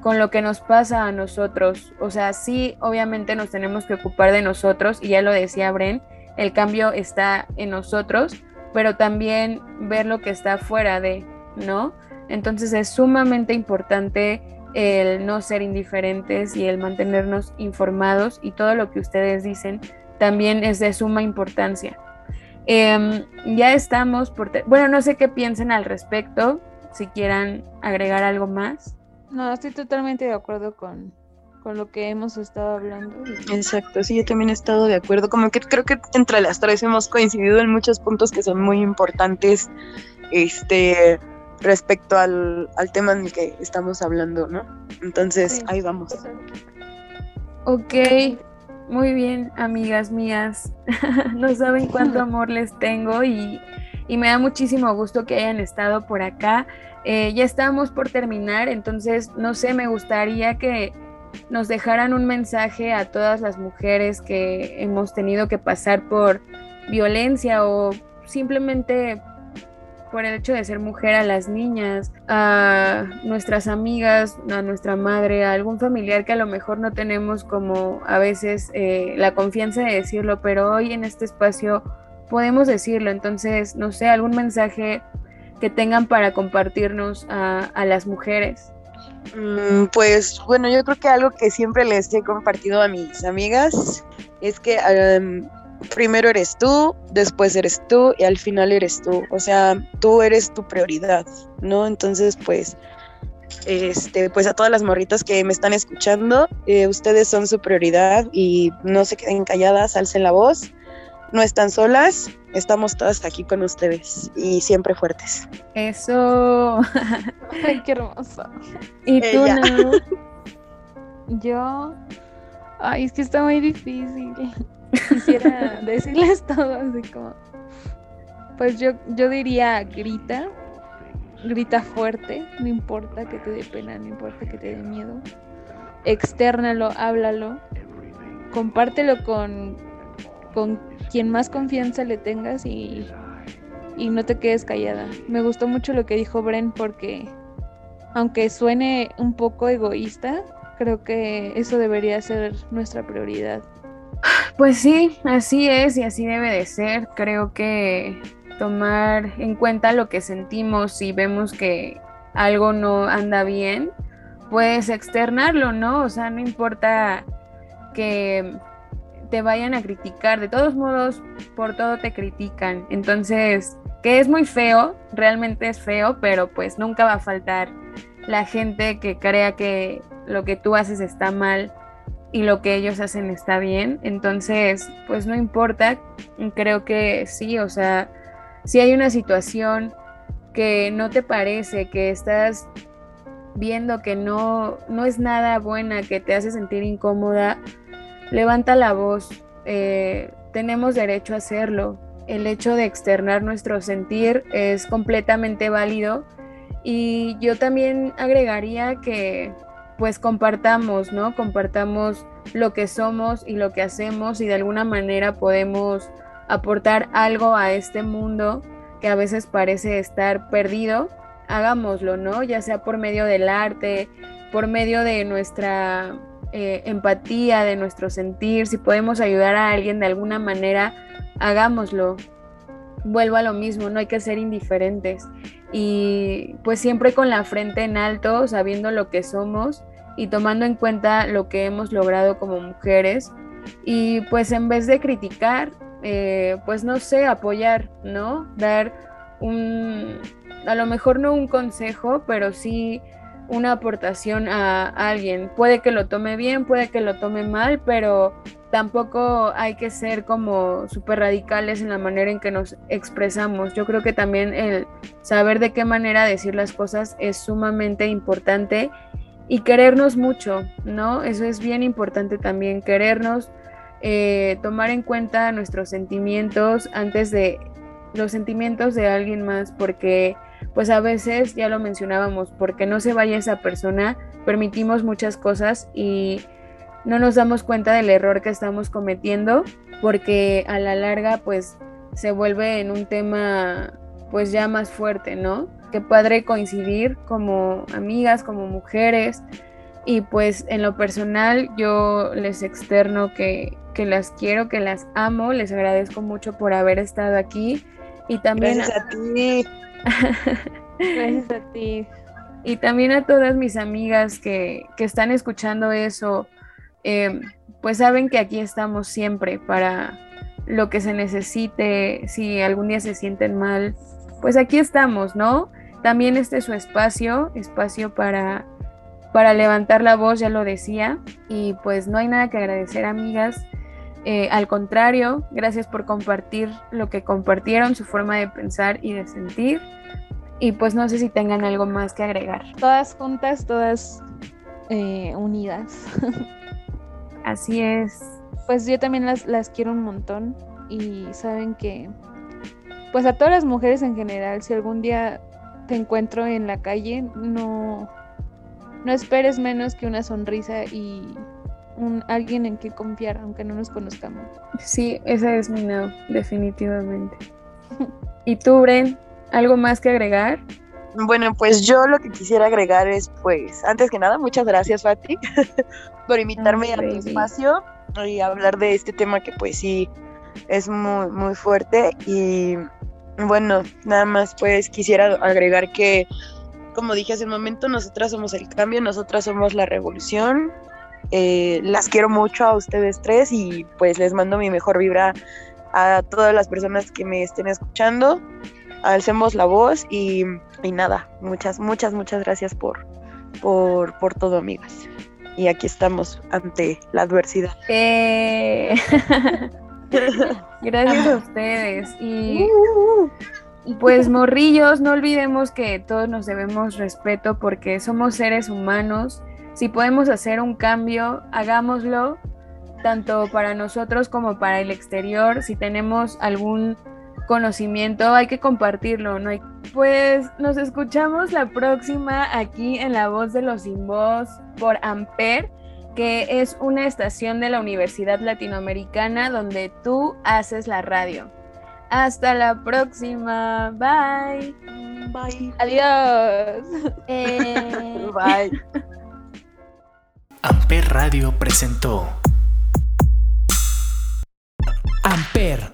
con 0.00 0.18
lo 0.18 0.30
que 0.30 0.42
nos 0.42 0.60
pasa 0.60 1.06
a 1.06 1.12
nosotros. 1.12 1.92
O 1.98 2.10
sea, 2.10 2.32
sí, 2.32 2.76
obviamente 2.80 3.36
nos 3.36 3.50
tenemos 3.50 3.86
que 3.86 3.94
ocupar 3.94 4.32
de 4.32 4.42
nosotros 4.42 4.98
y 5.02 5.08
ya 5.08 5.22
lo 5.22 5.32
decía 5.32 5.72
Bren, 5.72 6.02
el 6.36 6.52
cambio 6.52 6.92
está 6.92 7.46
en 7.56 7.70
nosotros, 7.70 8.42
pero 8.72 8.96
también 8.96 9.60
ver 9.88 10.06
lo 10.06 10.20
que 10.20 10.30
está 10.30 10.58
fuera 10.58 11.00
de, 11.00 11.24
¿no? 11.56 11.94
Entonces 12.28 12.72
es 12.72 12.88
sumamente 12.88 13.54
importante 13.54 14.42
el 14.74 15.24
no 15.24 15.40
ser 15.40 15.62
indiferentes 15.62 16.56
y 16.56 16.66
el 16.66 16.78
mantenernos 16.78 17.54
informados 17.58 18.40
y 18.42 18.52
todo 18.52 18.74
lo 18.74 18.90
que 18.90 19.00
ustedes 19.00 19.42
dicen 19.42 19.80
también 20.18 20.64
es 20.64 20.78
de 20.80 20.92
suma 20.92 21.22
importancia. 21.22 21.96
Em, 22.66 23.24
ya 23.56 23.74
estamos 23.74 24.30
por... 24.30 24.50
Bueno, 24.66 24.88
no 24.88 25.02
sé 25.02 25.16
qué 25.16 25.28
piensen 25.28 25.70
al 25.72 25.84
respecto, 25.84 26.60
si 26.92 27.06
quieran 27.08 27.64
agregar 27.82 28.22
algo 28.22 28.46
más. 28.46 28.94
No, 29.30 29.52
estoy 29.52 29.72
totalmente 29.72 30.24
de 30.24 30.32
acuerdo 30.32 30.76
con, 30.76 31.12
con 31.62 31.76
lo 31.76 31.90
que 31.90 32.08
hemos 32.08 32.36
estado 32.36 32.74
hablando. 32.76 33.14
Exacto, 33.52 34.02
sí, 34.04 34.16
yo 34.16 34.24
también 34.24 34.50
he 34.50 34.52
estado 34.52 34.86
de 34.86 34.94
acuerdo. 34.94 35.28
Como 35.28 35.50
que 35.50 35.60
creo 35.60 35.84
que 35.84 35.98
entre 36.14 36.40
las 36.40 36.60
tres 36.60 36.82
hemos 36.82 37.08
coincidido 37.08 37.58
en 37.58 37.70
muchos 37.70 38.00
puntos 38.00 38.30
que 38.30 38.42
son 38.42 38.60
muy 38.60 38.80
importantes 38.80 39.68
este, 40.30 41.18
respecto 41.60 42.16
al, 42.16 42.70
al 42.76 42.92
tema 42.92 43.12
en 43.12 43.26
el 43.26 43.32
que 43.32 43.56
estamos 43.60 44.02
hablando, 44.02 44.46
¿no? 44.46 44.62
Entonces, 45.02 45.56
Sí. 45.56 45.64
ahí 45.66 45.80
vamos. 45.80 46.14
Ok, 47.66 47.94
muy 48.88 49.14
bien, 49.14 49.50
amigas 49.56 50.10
mías. 50.10 50.72
no 51.34 51.54
saben 51.54 51.86
cuánto 51.86 52.20
amor 52.22 52.50
les 52.50 52.78
tengo 52.78 53.22
y, 53.24 53.60
y 54.08 54.16
me 54.16 54.28
da 54.28 54.38
muchísimo 54.38 54.94
gusto 54.94 55.24
que 55.24 55.36
hayan 55.36 55.60
estado 55.60 56.06
por 56.06 56.22
acá. 56.22 56.66
Eh, 57.04 57.32
ya 57.34 57.44
estamos 57.44 57.90
por 57.90 58.08
terminar, 58.08 58.68
entonces, 58.68 59.30
no 59.36 59.54
sé, 59.54 59.74
me 59.74 59.86
gustaría 59.86 60.56
que 60.56 60.92
nos 61.50 61.68
dejaran 61.68 62.14
un 62.14 62.24
mensaje 62.24 62.92
a 62.92 63.10
todas 63.10 63.40
las 63.40 63.58
mujeres 63.58 64.22
que 64.22 64.82
hemos 64.82 65.12
tenido 65.12 65.48
que 65.48 65.58
pasar 65.58 66.08
por 66.08 66.40
violencia 66.88 67.66
o 67.66 67.90
simplemente 68.24 69.20
por 70.14 70.24
el 70.24 70.34
hecho 70.34 70.52
de 70.52 70.62
ser 70.64 70.78
mujer 70.78 71.16
a 71.16 71.24
las 71.24 71.48
niñas, 71.48 72.12
a 72.28 73.02
nuestras 73.24 73.66
amigas, 73.66 74.38
a 74.48 74.62
nuestra 74.62 74.94
madre, 74.94 75.44
a 75.44 75.54
algún 75.54 75.80
familiar 75.80 76.24
que 76.24 76.34
a 76.34 76.36
lo 76.36 76.46
mejor 76.46 76.78
no 76.78 76.92
tenemos 76.92 77.42
como 77.42 78.00
a 78.06 78.18
veces 78.18 78.70
eh, 78.74 79.14
la 79.16 79.34
confianza 79.34 79.82
de 79.82 79.92
decirlo, 79.96 80.40
pero 80.40 80.70
hoy 80.70 80.92
en 80.92 81.02
este 81.02 81.24
espacio 81.24 81.82
podemos 82.30 82.68
decirlo. 82.68 83.10
Entonces, 83.10 83.74
no 83.74 83.90
sé, 83.90 84.06
algún 84.06 84.36
mensaje 84.36 85.02
que 85.60 85.68
tengan 85.68 86.06
para 86.06 86.32
compartirnos 86.32 87.26
a, 87.28 87.64
a 87.74 87.84
las 87.84 88.06
mujeres. 88.06 88.70
Mm, 89.36 89.86
Pues 89.86 90.40
bueno, 90.46 90.68
yo 90.68 90.84
creo 90.84 90.96
que 90.96 91.08
algo 91.08 91.32
que 91.32 91.50
siempre 91.50 91.84
les 91.84 92.14
he 92.14 92.22
compartido 92.22 92.80
a 92.80 92.86
mis 92.86 93.24
amigas 93.24 94.04
es 94.40 94.60
que 94.60 94.78
primero 95.94 96.28
eres 96.28 96.56
tú, 96.58 96.94
después 97.12 97.56
eres 97.56 97.80
tú 97.88 98.14
y 98.18 98.24
al 98.24 98.38
final 98.38 98.72
eres 98.72 99.00
tú. 99.02 99.22
O 99.30 99.38
sea, 99.38 99.76
tú 100.00 100.22
eres 100.22 100.52
tu 100.54 100.66
prioridad, 100.66 101.26
¿no? 101.60 101.86
Entonces, 101.86 102.36
pues, 102.44 102.76
este, 103.66 104.30
pues 104.30 104.46
a 104.46 104.54
todas 104.54 104.70
las 104.70 104.82
morritas 104.82 105.24
que 105.24 105.42
me 105.44 105.52
están 105.52 105.72
escuchando, 105.72 106.48
eh, 106.66 106.86
ustedes 106.86 107.28
son 107.28 107.46
su 107.46 107.58
prioridad 107.58 108.26
y 108.32 108.70
no 108.82 109.04
se 109.04 109.16
queden 109.16 109.44
calladas, 109.44 109.96
alcen 109.96 110.22
la 110.22 110.32
voz. 110.32 110.72
No 111.32 111.42
están 111.42 111.70
solas, 111.70 112.30
estamos 112.54 112.96
todas 112.96 113.24
aquí 113.24 113.42
con 113.42 113.62
ustedes 113.62 114.30
y 114.36 114.60
siempre 114.60 114.94
fuertes. 114.94 115.48
Eso. 115.74 116.80
Ay, 117.66 117.82
qué 117.84 117.92
hermoso. 117.92 118.44
¿Y 119.04 119.20
tú, 119.20 119.44
Ella. 119.44 119.56
Nau? 119.56 119.92
Yo, 121.28 121.94
ay, 122.80 123.04
es 123.04 123.12
que 123.12 123.22
está 123.22 123.42
muy 123.42 123.60
difícil. 123.60 124.34
Quisiera 125.08 125.80
decirles 125.82 126.42
todo 126.46 126.74
así 126.74 127.02
como, 127.10 127.34
pues 128.56 128.78
yo, 128.78 128.92
yo 129.08 129.28
diría 129.28 129.82
grita, 129.84 130.48
grita 131.44 131.82
fuerte, 131.82 132.46
no 132.60 132.68
importa 132.68 133.24
que 133.28 133.38
te 133.38 133.50
dé 133.50 133.64
pena, 133.64 133.98
no 133.98 134.06
importa 134.06 134.46
que 134.46 134.58
te 134.58 134.76
dé 134.76 134.82
miedo. 134.82 135.20
Externalo, 136.04 136.90
háblalo, 136.96 137.58
compártelo 138.52 139.22
con, 139.24 139.76
con 140.52 140.78
quien 141.10 141.30
más 141.30 141.48
confianza 141.48 142.04
le 142.04 142.18
tengas 142.18 142.66
y, 142.66 143.06
y 143.96 144.10
no 144.10 144.24
te 144.24 144.38
quedes 144.38 144.64
callada. 144.64 145.06
Me 145.28 145.42
gustó 145.42 145.66
mucho 145.66 145.92
lo 145.92 146.06
que 146.06 146.16
dijo 146.16 146.42
Bren 146.42 146.72
porque 146.72 147.26
aunque 148.14 148.48
suene 148.48 149.10
un 149.18 149.34
poco 149.34 149.68
egoísta, 149.68 150.42
creo 150.78 151.02
que 151.02 151.52
eso 151.58 151.78
debería 151.78 152.20
ser 152.20 152.54
nuestra 152.70 153.04
prioridad. 153.04 153.62
Pues 154.56 154.78
sí, 154.78 155.18
así 155.24 155.68
es 155.68 155.96
y 155.96 156.04
así 156.04 156.26
debe 156.26 156.50
de 156.50 156.64
ser. 156.66 157.08
Creo 157.16 157.52
que 157.52 158.22
tomar 158.58 159.32
en 159.38 159.56
cuenta 159.56 159.92
lo 159.92 160.08
que 160.08 160.20
sentimos 160.20 160.96
si 160.96 161.12
vemos 161.12 161.52
que 161.52 162.00
algo 162.34 162.72
no 162.72 163.04
anda 163.04 163.42
bien, 163.42 163.90
puedes 164.50 164.88
externarlo, 164.88 165.72
¿no? 165.72 166.02
O 166.02 166.08
sea, 166.08 166.30
no 166.30 166.40
importa 166.40 167.24
que 167.94 168.56
te 169.30 169.42
vayan 169.42 169.74
a 169.74 169.82
criticar, 169.82 170.38
de 170.38 170.48
todos 170.48 170.74
modos, 170.74 171.20
por 171.56 171.76
todo 171.76 171.98
te 171.98 172.12
critican. 172.12 172.86
Entonces, 172.90 173.76
que 174.02 174.20
es 174.20 174.28
muy 174.28 174.44
feo, 174.44 174.96
realmente 175.12 175.68
es 175.68 175.80
feo, 175.80 176.18
pero 176.20 176.48
pues 176.48 176.78
nunca 176.78 177.04
va 177.04 177.14
a 177.14 177.18
faltar 177.18 177.70
la 178.26 178.44
gente 178.44 179.00
que 179.00 179.18
crea 179.18 179.56
que 179.56 180.02
lo 180.26 180.44
que 180.44 180.56
tú 180.56 180.76
haces 180.76 181.00
está 181.00 181.30
mal 181.30 181.72
y 182.34 182.42
lo 182.42 182.62
que 182.62 182.74
ellos 182.74 182.98
hacen 182.98 183.30
está 183.30 183.60
bien. 183.60 184.00
Entonces, 184.02 184.90
pues 185.06 185.24
no 185.24 185.36
importa, 185.36 186.00
creo 186.56 186.84
que 186.84 187.26
sí, 187.26 187.60
o 187.60 187.68
sea, 187.68 188.10
si 188.64 188.80
hay 188.80 188.92
una 188.92 189.08
situación 189.08 189.94
que 190.52 190.90
no 190.90 191.10
te 191.10 191.22
parece, 191.22 191.88
que 191.90 192.10
estás 192.10 192.66
viendo 193.54 194.02
que 194.02 194.16
no, 194.16 194.78
no 194.88 195.06
es 195.06 195.20
nada 195.20 195.60
buena, 195.60 196.02
que 196.02 196.18
te 196.18 196.34
hace 196.34 196.50
sentir 196.50 196.82
incómoda, 196.82 197.56
levanta 198.32 198.74
la 198.74 198.92
voz. 198.94 199.30
eh, 199.64 200.32
tenemos 200.52 200.96
derecho 200.96 201.34
a 201.34 201.36
hacerlo. 201.36 202.00
El 202.26 202.48
hecho 202.48 202.74
de 202.74 202.84
externar 202.84 203.44
nuestro 203.44 203.80
sentir 203.80 204.42
es 204.52 204.86
completamente 204.86 205.70
válido. 205.70 206.24
Y 206.82 207.36
yo 207.40 207.56
también 207.56 208.12
agregaría 208.18 208.96
que 208.96 209.52
pues 209.98 210.18
compartamos, 210.18 211.12
¿no? 211.12 211.34
Compartamos 211.34 212.26
lo 212.52 212.72
que 212.72 212.86
somos 212.86 213.44
y 213.46 213.54
lo 213.54 213.72
que 213.72 213.82
hacemos 213.82 214.40
y 214.40 214.46
de 214.46 214.54
alguna 214.54 214.84
manera 214.84 215.34
podemos 215.34 216.10
aportar 216.48 217.08
algo 217.12 217.56
a 217.56 217.72
este 217.72 218.02
mundo 218.02 218.62
que 219.00 219.08
a 219.08 219.14
veces 219.14 219.46
parece 219.46 219.98
estar 219.98 220.50
perdido, 220.50 221.08
hagámoslo, 221.48 222.16
¿no? 222.16 222.42
Ya 222.42 222.62
sea 222.62 222.82
por 222.82 222.98
medio 222.98 223.24
del 223.24 223.48
arte, 223.48 224.08
por 224.50 224.66
medio 224.66 225.02
de 225.02 225.24
nuestra 225.24 226.18
eh, 226.52 226.82
empatía, 226.86 227.64
de 227.64 227.76
nuestro 227.76 228.10
sentir, 228.10 228.66
si 228.66 228.78
podemos 228.78 229.20
ayudar 229.20 229.56
a 229.56 229.70
alguien 229.70 230.00
de 230.00 230.06
alguna 230.06 230.38
manera, 230.38 230.94
hagámoslo. 231.38 232.16
Vuelvo 233.04 233.36
a 233.36 233.42
lo 233.42 233.52
mismo, 233.52 233.90
no 233.90 233.98
hay 233.98 234.06
que 234.06 234.18
ser 234.18 234.38
indiferentes 234.38 235.28
y 235.76 236.54
pues 236.62 236.78
siempre 236.78 237.14
con 237.14 237.30
la 237.30 237.42
frente 237.42 237.82
en 237.82 237.96
alto, 237.96 238.46
sabiendo 238.46 238.92
lo 238.92 239.10
que 239.10 239.24
somos 239.24 239.82
y 240.16 240.28
tomando 240.28 240.64
en 240.64 240.76
cuenta 240.76 241.26
lo 241.26 241.48
que 241.48 241.64
hemos 241.64 241.92
logrado 241.92 242.38
como 242.38 242.60
mujeres 242.60 243.32
y 243.84 244.20
pues 244.30 244.52
en 244.52 244.68
vez 244.68 244.86
de 244.86 245.00
criticar, 245.00 245.72
eh, 246.04 246.58
pues 246.64 246.84
no 246.84 247.00
sé, 247.00 247.26
apoyar, 247.26 247.90
¿no? 248.04 248.46
Dar 248.56 248.92
un, 249.40 250.20
a 250.64 250.76
lo 250.76 250.86
mejor 250.86 251.18
no 251.18 251.32
un 251.32 251.48
consejo, 251.48 252.22
pero 252.24 252.52
sí 252.52 253.02
una 253.48 253.72
aportación 253.72 254.48
a, 254.48 254.90
a 254.90 255.08
alguien. 255.10 255.50
Puede 255.56 255.80
que 255.80 255.90
lo 255.90 256.06
tome 256.06 256.36
bien, 256.36 256.66
puede 256.66 256.88
que 256.88 257.00
lo 257.00 257.16
tome 257.16 257.42
mal, 257.42 257.80
pero 257.80 258.32
tampoco 258.74 259.52
hay 259.54 259.76
que 259.76 259.88
ser 259.88 260.24
como 260.24 260.88
súper 260.88 261.20
radicales 261.20 261.80
en 261.80 261.90
la 261.90 261.98
manera 261.98 262.32
en 262.32 262.40
que 262.40 262.50
nos 262.50 262.76
expresamos. 262.88 263.72
Yo 263.72 263.86
creo 263.86 264.02
que 264.02 264.12
también 264.12 264.52
el 264.52 264.88
saber 265.22 265.60
de 265.60 265.72
qué 265.72 265.84
manera 265.84 266.24
decir 266.24 266.56
las 266.56 266.72
cosas 266.72 267.14
es 267.20 267.36
sumamente 267.36 268.08
importante 268.08 268.90
y 269.46 269.60
querernos 269.60 270.16
mucho, 270.16 270.64
¿no? 270.84 271.22
Eso 271.22 271.44
es 271.44 271.60
bien 271.60 271.84
importante 271.84 272.36
también, 272.36 272.82
querernos, 272.82 273.52
eh, 274.02 274.58
tomar 274.60 274.90
en 274.90 275.02
cuenta 275.02 275.52
nuestros 275.52 275.90
sentimientos 275.90 276.90
antes 276.92 277.30
de 277.30 277.60
los 278.12 278.32
sentimientos 278.32 278.96
de 278.96 279.06
alguien 279.06 279.42
más, 279.42 279.70
porque 279.70 280.36
pues 280.74 280.90
a 280.90 280.98
veces, 280.98 281.54
ya 281.54 281.68
lo 281.68 281.78
mencionábamos, 281.78 282.50
porque 282.58 282.86
no 282.86 282.98
se 282.98 283.12
vaya 283.12 283.36
esa 283.36 283.60
persona, 283.60 284.16
permitimos 284.44 285.04
muchas 285.04 285.36
cosas 285.36 285.88
y 285.94 286.40
no 287.04 287.18
nos 287.18 287.34
damos 287.34 287.62
cuenta 287.62 287.92
del 287.92 288.10
error 288.10 288.42
que 288.42 288.50
estamos 288.50 288.90
cometiendo, 288.90 289.64
porque 290.00 290.64
a 290.68 290.78
la 290.78 290.94
larga 290.94 291.38
pues 291.38 291.76
se 292.14 292.30
vuelve 292.30 292.80
en 292.80 292.90
un 292.90 293.06
tema 293.06 293.92
pues 294.30 294.52
ya 294.52 294.68
más 294.68 294.90
fuerte, 294.90 295.36
¿no? 295.36 295.68
Qué 295.92 296.00
padre 296.00 296.44
coincidir 296.44 297.16
como 297.26 297.86
amigas, 297.94 298.42
como 298.42 298.66
mujeres. 298.66 299.42
Y 300.06 300.22
pues 300.22 300.64
en 300.68 300.82
lo 300.82 300.96
personal 300.96 301.70
yo 301.76 302.34
les 302.34 302.62
externo 302.62 303.32
que, 303.32 303.76
que 303.94 304.04
las 304.04 304.32
quiero, 304.32 304.68
que 304.68 304.80
las 304.80 305.06
amo, 305.14 305.52
les 305.52 305.72
agradezco 305.72 306.20
mucho 306.20 306.52
por 306.58 306.74
haber 306.74 306.98
estado 306.98 307.38
aquí 307.38 307.86
Y 308.28 308.38
también 308.38 308.78
Gracias 308.78 308.98
a 308.98 309.08
ti. 309.08 309.64
Gracias 310.98 311.50
a 311.50 311.72
ti. 311.72 312.06
Y 312.64 312.76
también 312.76 313.12
a 313.12 313.26
todas 313.26 313.54
mis 313.54 313.76
amigas 313.76 314.38
que, 314.38 314.86
que 314.96 315.04
están 315.04 315.30
escuchando 315.30 315.92
eso, 315.92 316.48
eh, 317.04 317.40
pues 317.80 317.98
saben 317.98 318.28
que 318.28 318.38
aquí 318.38 318.60
estamos 318.60 319.06
siempre 319.08 319.58
para 319.58 320.18
lo 320.66 320.88
que 320.88 321.00
se 321.00 321.12
necesite, 321.12 322.26
si 322.28 322.60
algún 322.60 322.88
día 322.88 323.00
se 323.00 323.14
sienten 323.14 323.58
mal, 323.58 323.94
pues 324.40 324.56
aquí 324.56 324.78
estamos, 324.78 325.36
¿no? 325.36 325.70
También 326.02 326.36
este 326.36 326.58
es 326.58 326.64
su 326.64 326.72
espacio, 326.72 327.50
espacio 327.54 328.14
para, 328.14 328.64
para 329.32 329.54
levantar 329.54 330.02
la 330.02 330.16
voz, 330.16 330.40
ya 330.40 330.48
lo 330.48 330.64
decía, 330.64 331.18
y 331.48 331.74
pues 331.82 332.08
no 332.08 332.18
hay 332.18 332.28
nada 332.28 332.48
que 332.48 332.58
agradecer, 332.58 333.04
amigas. 333.04 333.64
Eh, 334.24 334.48
al 334.50 334.66
contrario, 334.66 335.44
gracias 335.50 335.86
por 335.86 336.06
compartir 336.06 336.70
lo 336.90 337.10
que 337.10 337.22
compartieron, 337.22 337.94
su 337.94 338.04
forma 338.04 338.36
de 338.36 338.48
pensar 338.48 338.98
y 339.02 339.12
de 339.12 339.26
sentir. 339.26 339.80
Y 340.60 340.72
pues 340.72 340.94
no 340.94 341.08
sé 341.08 341.18
si 341.18 341.28
tengan 341.28 341.64
algo 341.64 341.84
más 341.84 342.14
que 342.14 342.22
agregar. 342.22 342.64
Todas 342.78 343.14
juntas, 343.14 343.66
todas 343.66 344.22
eh, 344.88 345.34
unidas. 345.36 346.06
Así 347.44 347.80
es. 347.80 348.22
Pues 348.66 348.86
yo 348.86 348.98
también 348.98 349.26
las, 349.26 349.46
las 349.46 349.70
quiero 349.70 349.92
un 349.92 350.02
montón 350.02 350.56
y 350.88 351.26
saben 351.32 351.74
que, 351.74 352.10
pues 353.12 353.26
a 353.26 353.34
todas 353.34 353.52
las 353.52 353.64
mujeres 353.64 354.02
en 354.02 354.16
general, 354.16 354.62
si 354.62 354.72
algún 354.72 355.02
día 355.02 355.40
te 355.86 355.96
encuentro 355.96 356.46
en 356.46 356.66
la 356.66 356.80
calle, 356.80 357.22
no, 357.36 358.08
no 359.04 359.12
esperes 359.12 359.58
menos 359.58 359.94
que 359.94 360.06
una 360.06 360.22
sonrisa 360.22 360.84
y 360.84 361.22
un, 361.96 362.24
alguien 362.28 362.66
en 362.66 362.76
que 362.78 362.90
confiar, 362.90 363.38
aunque 363.38 363.64
no 363.64 363.74
nos 363.74 363.90
conozcamos. 363.90 364.46
Sí, 364.78 365.20
esa 365.24 365.54
es 365.56 365.68
mi 365.68 365.84
no, 365.84 366.10
definitivamente. 366.28 367.36
¿Y 368.46 368.56
tú, 368.56 368.80
Bren? 368.80 369.18
¿Algo 369.52 369.76
más 369.76 370.00
que 370.00 370.10
agregar? 370.10 370.58
Bueno, 371.14 371.54
pues 371.54 371.86
yo 371.86 372.06
lo 372.06 372.18
que 372.18 372.30
quisiera 372.30 372.66
agregar 372.66 373.06
es, 373.06 373.30
pues, 373.42 373.84
antes 373.84 374.10
que 374.10 374.18
nada, 374.18 374.36
muchas 374.36 374.64
gracias, 374.64 375.02
Fati, 375.02 375.38
por 376.26 376.40
invitarme 376.40 376.92
a 376.92 376.96
tu 376.96 377.04
espacio 377.04 377.82
y 378.26 378.40
hablar 378.40 378.78
de 378.78 378.94
este 378.94 379.12
tema 379.12 379.40
que, 379.40 379.52
pues, 379.52 379.78
sí, 379.78 380.08
es 380.68 380.88
muy, 380.88 381.28
muy 381.30 381.54
fuerte. 381.54 382.10
Y 382.26 382.76
bueno, 383.38 383.84
nada 384.04 384.24
más, 384.24 384.56
pues, 384.58 384.88
quisiera 384.88 385.36
agregar 385.36 385.92
que, 385.92 386.26
como 386.94 387.14
dije 387.14 387.34
hace 387.34 387.44
un 387.44 387.50
momento, 387.50 387.88
nosotras 387.88 388.32
somos 388.32 388.52
el 388.52 388.68
cambio, 388.68 389.00
nosotras 389.00 389.44
somos 389.44 389.72
la 389.72 389.86
revolución. 389.86 390.72
Eh, 391.30 391.80
las 391.84 392.08
quiero 392.08 392.28
mucho 392.28 392.64
a 392.64 392.76
ustedes 392.76 393.22
tres 393.22 393.52
y, 393.52 393.86
pues, 393.98 394.18
les 394.18 394.32
mando 394.32 394.58
mi 394.58 394.68
mejor 394.68 394.98
vibra 394.98 395.32
a 395.92 396.22
todas 396.28 396.52
las 396.52 396.66
personas 396.66 397.12
que 397.12 397.24
me 397.24 397.44
estén 397.44 397.68
escuchando 397.68 398.40
alcemos 399.04 399.54
la 399.54 399.64
voz 399.64 400.06
y, 400.10 400.44
y 400.82 400.92
nada, 400.92 401.28
muchas, 401.40 401.78
muchas, 401.78 402.12
muchas 402.14 402.42
gracias 402.44 402.74
por, 402.74 403.06
por, 403.60 404.18
por 404.18 404.34
todo, 404.34 404.58
amigas. 404.58 405.08
Y 405.56 405.68
aquí 405.68 405.86
estamos 405.86 406.42
ante 406.50 406.98
la 407.12 407.22
adversidad. 407.22 407.76
Eh, 407.88 408.94
Gracias 410.82 411.26
a 411.26 411.36
ustedes. 411.36 412.10
Y 412.20 412.68
y 413.86 413.94
pues 413.96 414.30
morrillos, 414.30 415.02
no 415.02 415.12
olvidemos 415.12 415.70
que 415.70 415.98
todos 415.98 416.26
nos 416.26 416.46
debemos 416.46 416.96
respeto 416.96 417.58
porque 417.58 418.00
somos 418.00 418.34
seres 418.34 418.70
humanos. 418.70 419.42
Si 419.74 419.88
podemos 419.90 420.30
hacer 420.30 420.60
un 420.60 420.74
cambio, 420.74 421.42
hagámoslo, 421.52 422.38
tanto 423.02 423.46
para 423.52 423.74
nosotros 423.74 424.30
como 424.30 424.58
para 424.58 424.80
el 424.80 424.90
exterior. 424.90 425.62
Si 425.62 425.76
tenemos 425.76 426.38
algún 426.40 426.96
conocimiento, 427.46 428.34
hay 428.34 428.46
que 428.46 428.58
compartirlo, 428.60 429.38
¿no? 429.38 429.50
hay- 429.50 429.60
Pues 429.92 430.46
nos 430.58 430.76
escuchamos 430.76 431.52
la 431.52 431.66
próxima 431.66 432.46
aquí 432.56 432.98
en 432.98 433.12
La 433.12 433.28
Voz 433.28 433.52
de 433.52 433.62
los 433.62 433.82
Sin 433.82 434.06
Voz 434.06 434.48
por 434.78 434.98
Amper, 435.02 435.70
que 436.16 436.46
es 436.60 436.76
una 436.80 437.06
estación 437.06 437.60
de 437.60 437.70
la 437.70 437.80
Universidad 437.80 438.38
Latinoamericana 438.40 439.50
donde 439.50 439.92
tú 440.02 440.34
haces 440.44 440.86
la 440.86 441.02
radio. 441.02 441.50
Hasta 442.10 442.54
la 442.54 442.82
próxima. 442.84 443.90
Bye. 443.94 444.74
Bye. 445.32 445.74
Adiós. 445.78 446.84
Eh, 447.26 448.28
Bye. 448.34 448.80
Amper 450.62 451.08
Radio 451.12 451.52
presentó 451.58 452.26
Amper, 455.24 455.93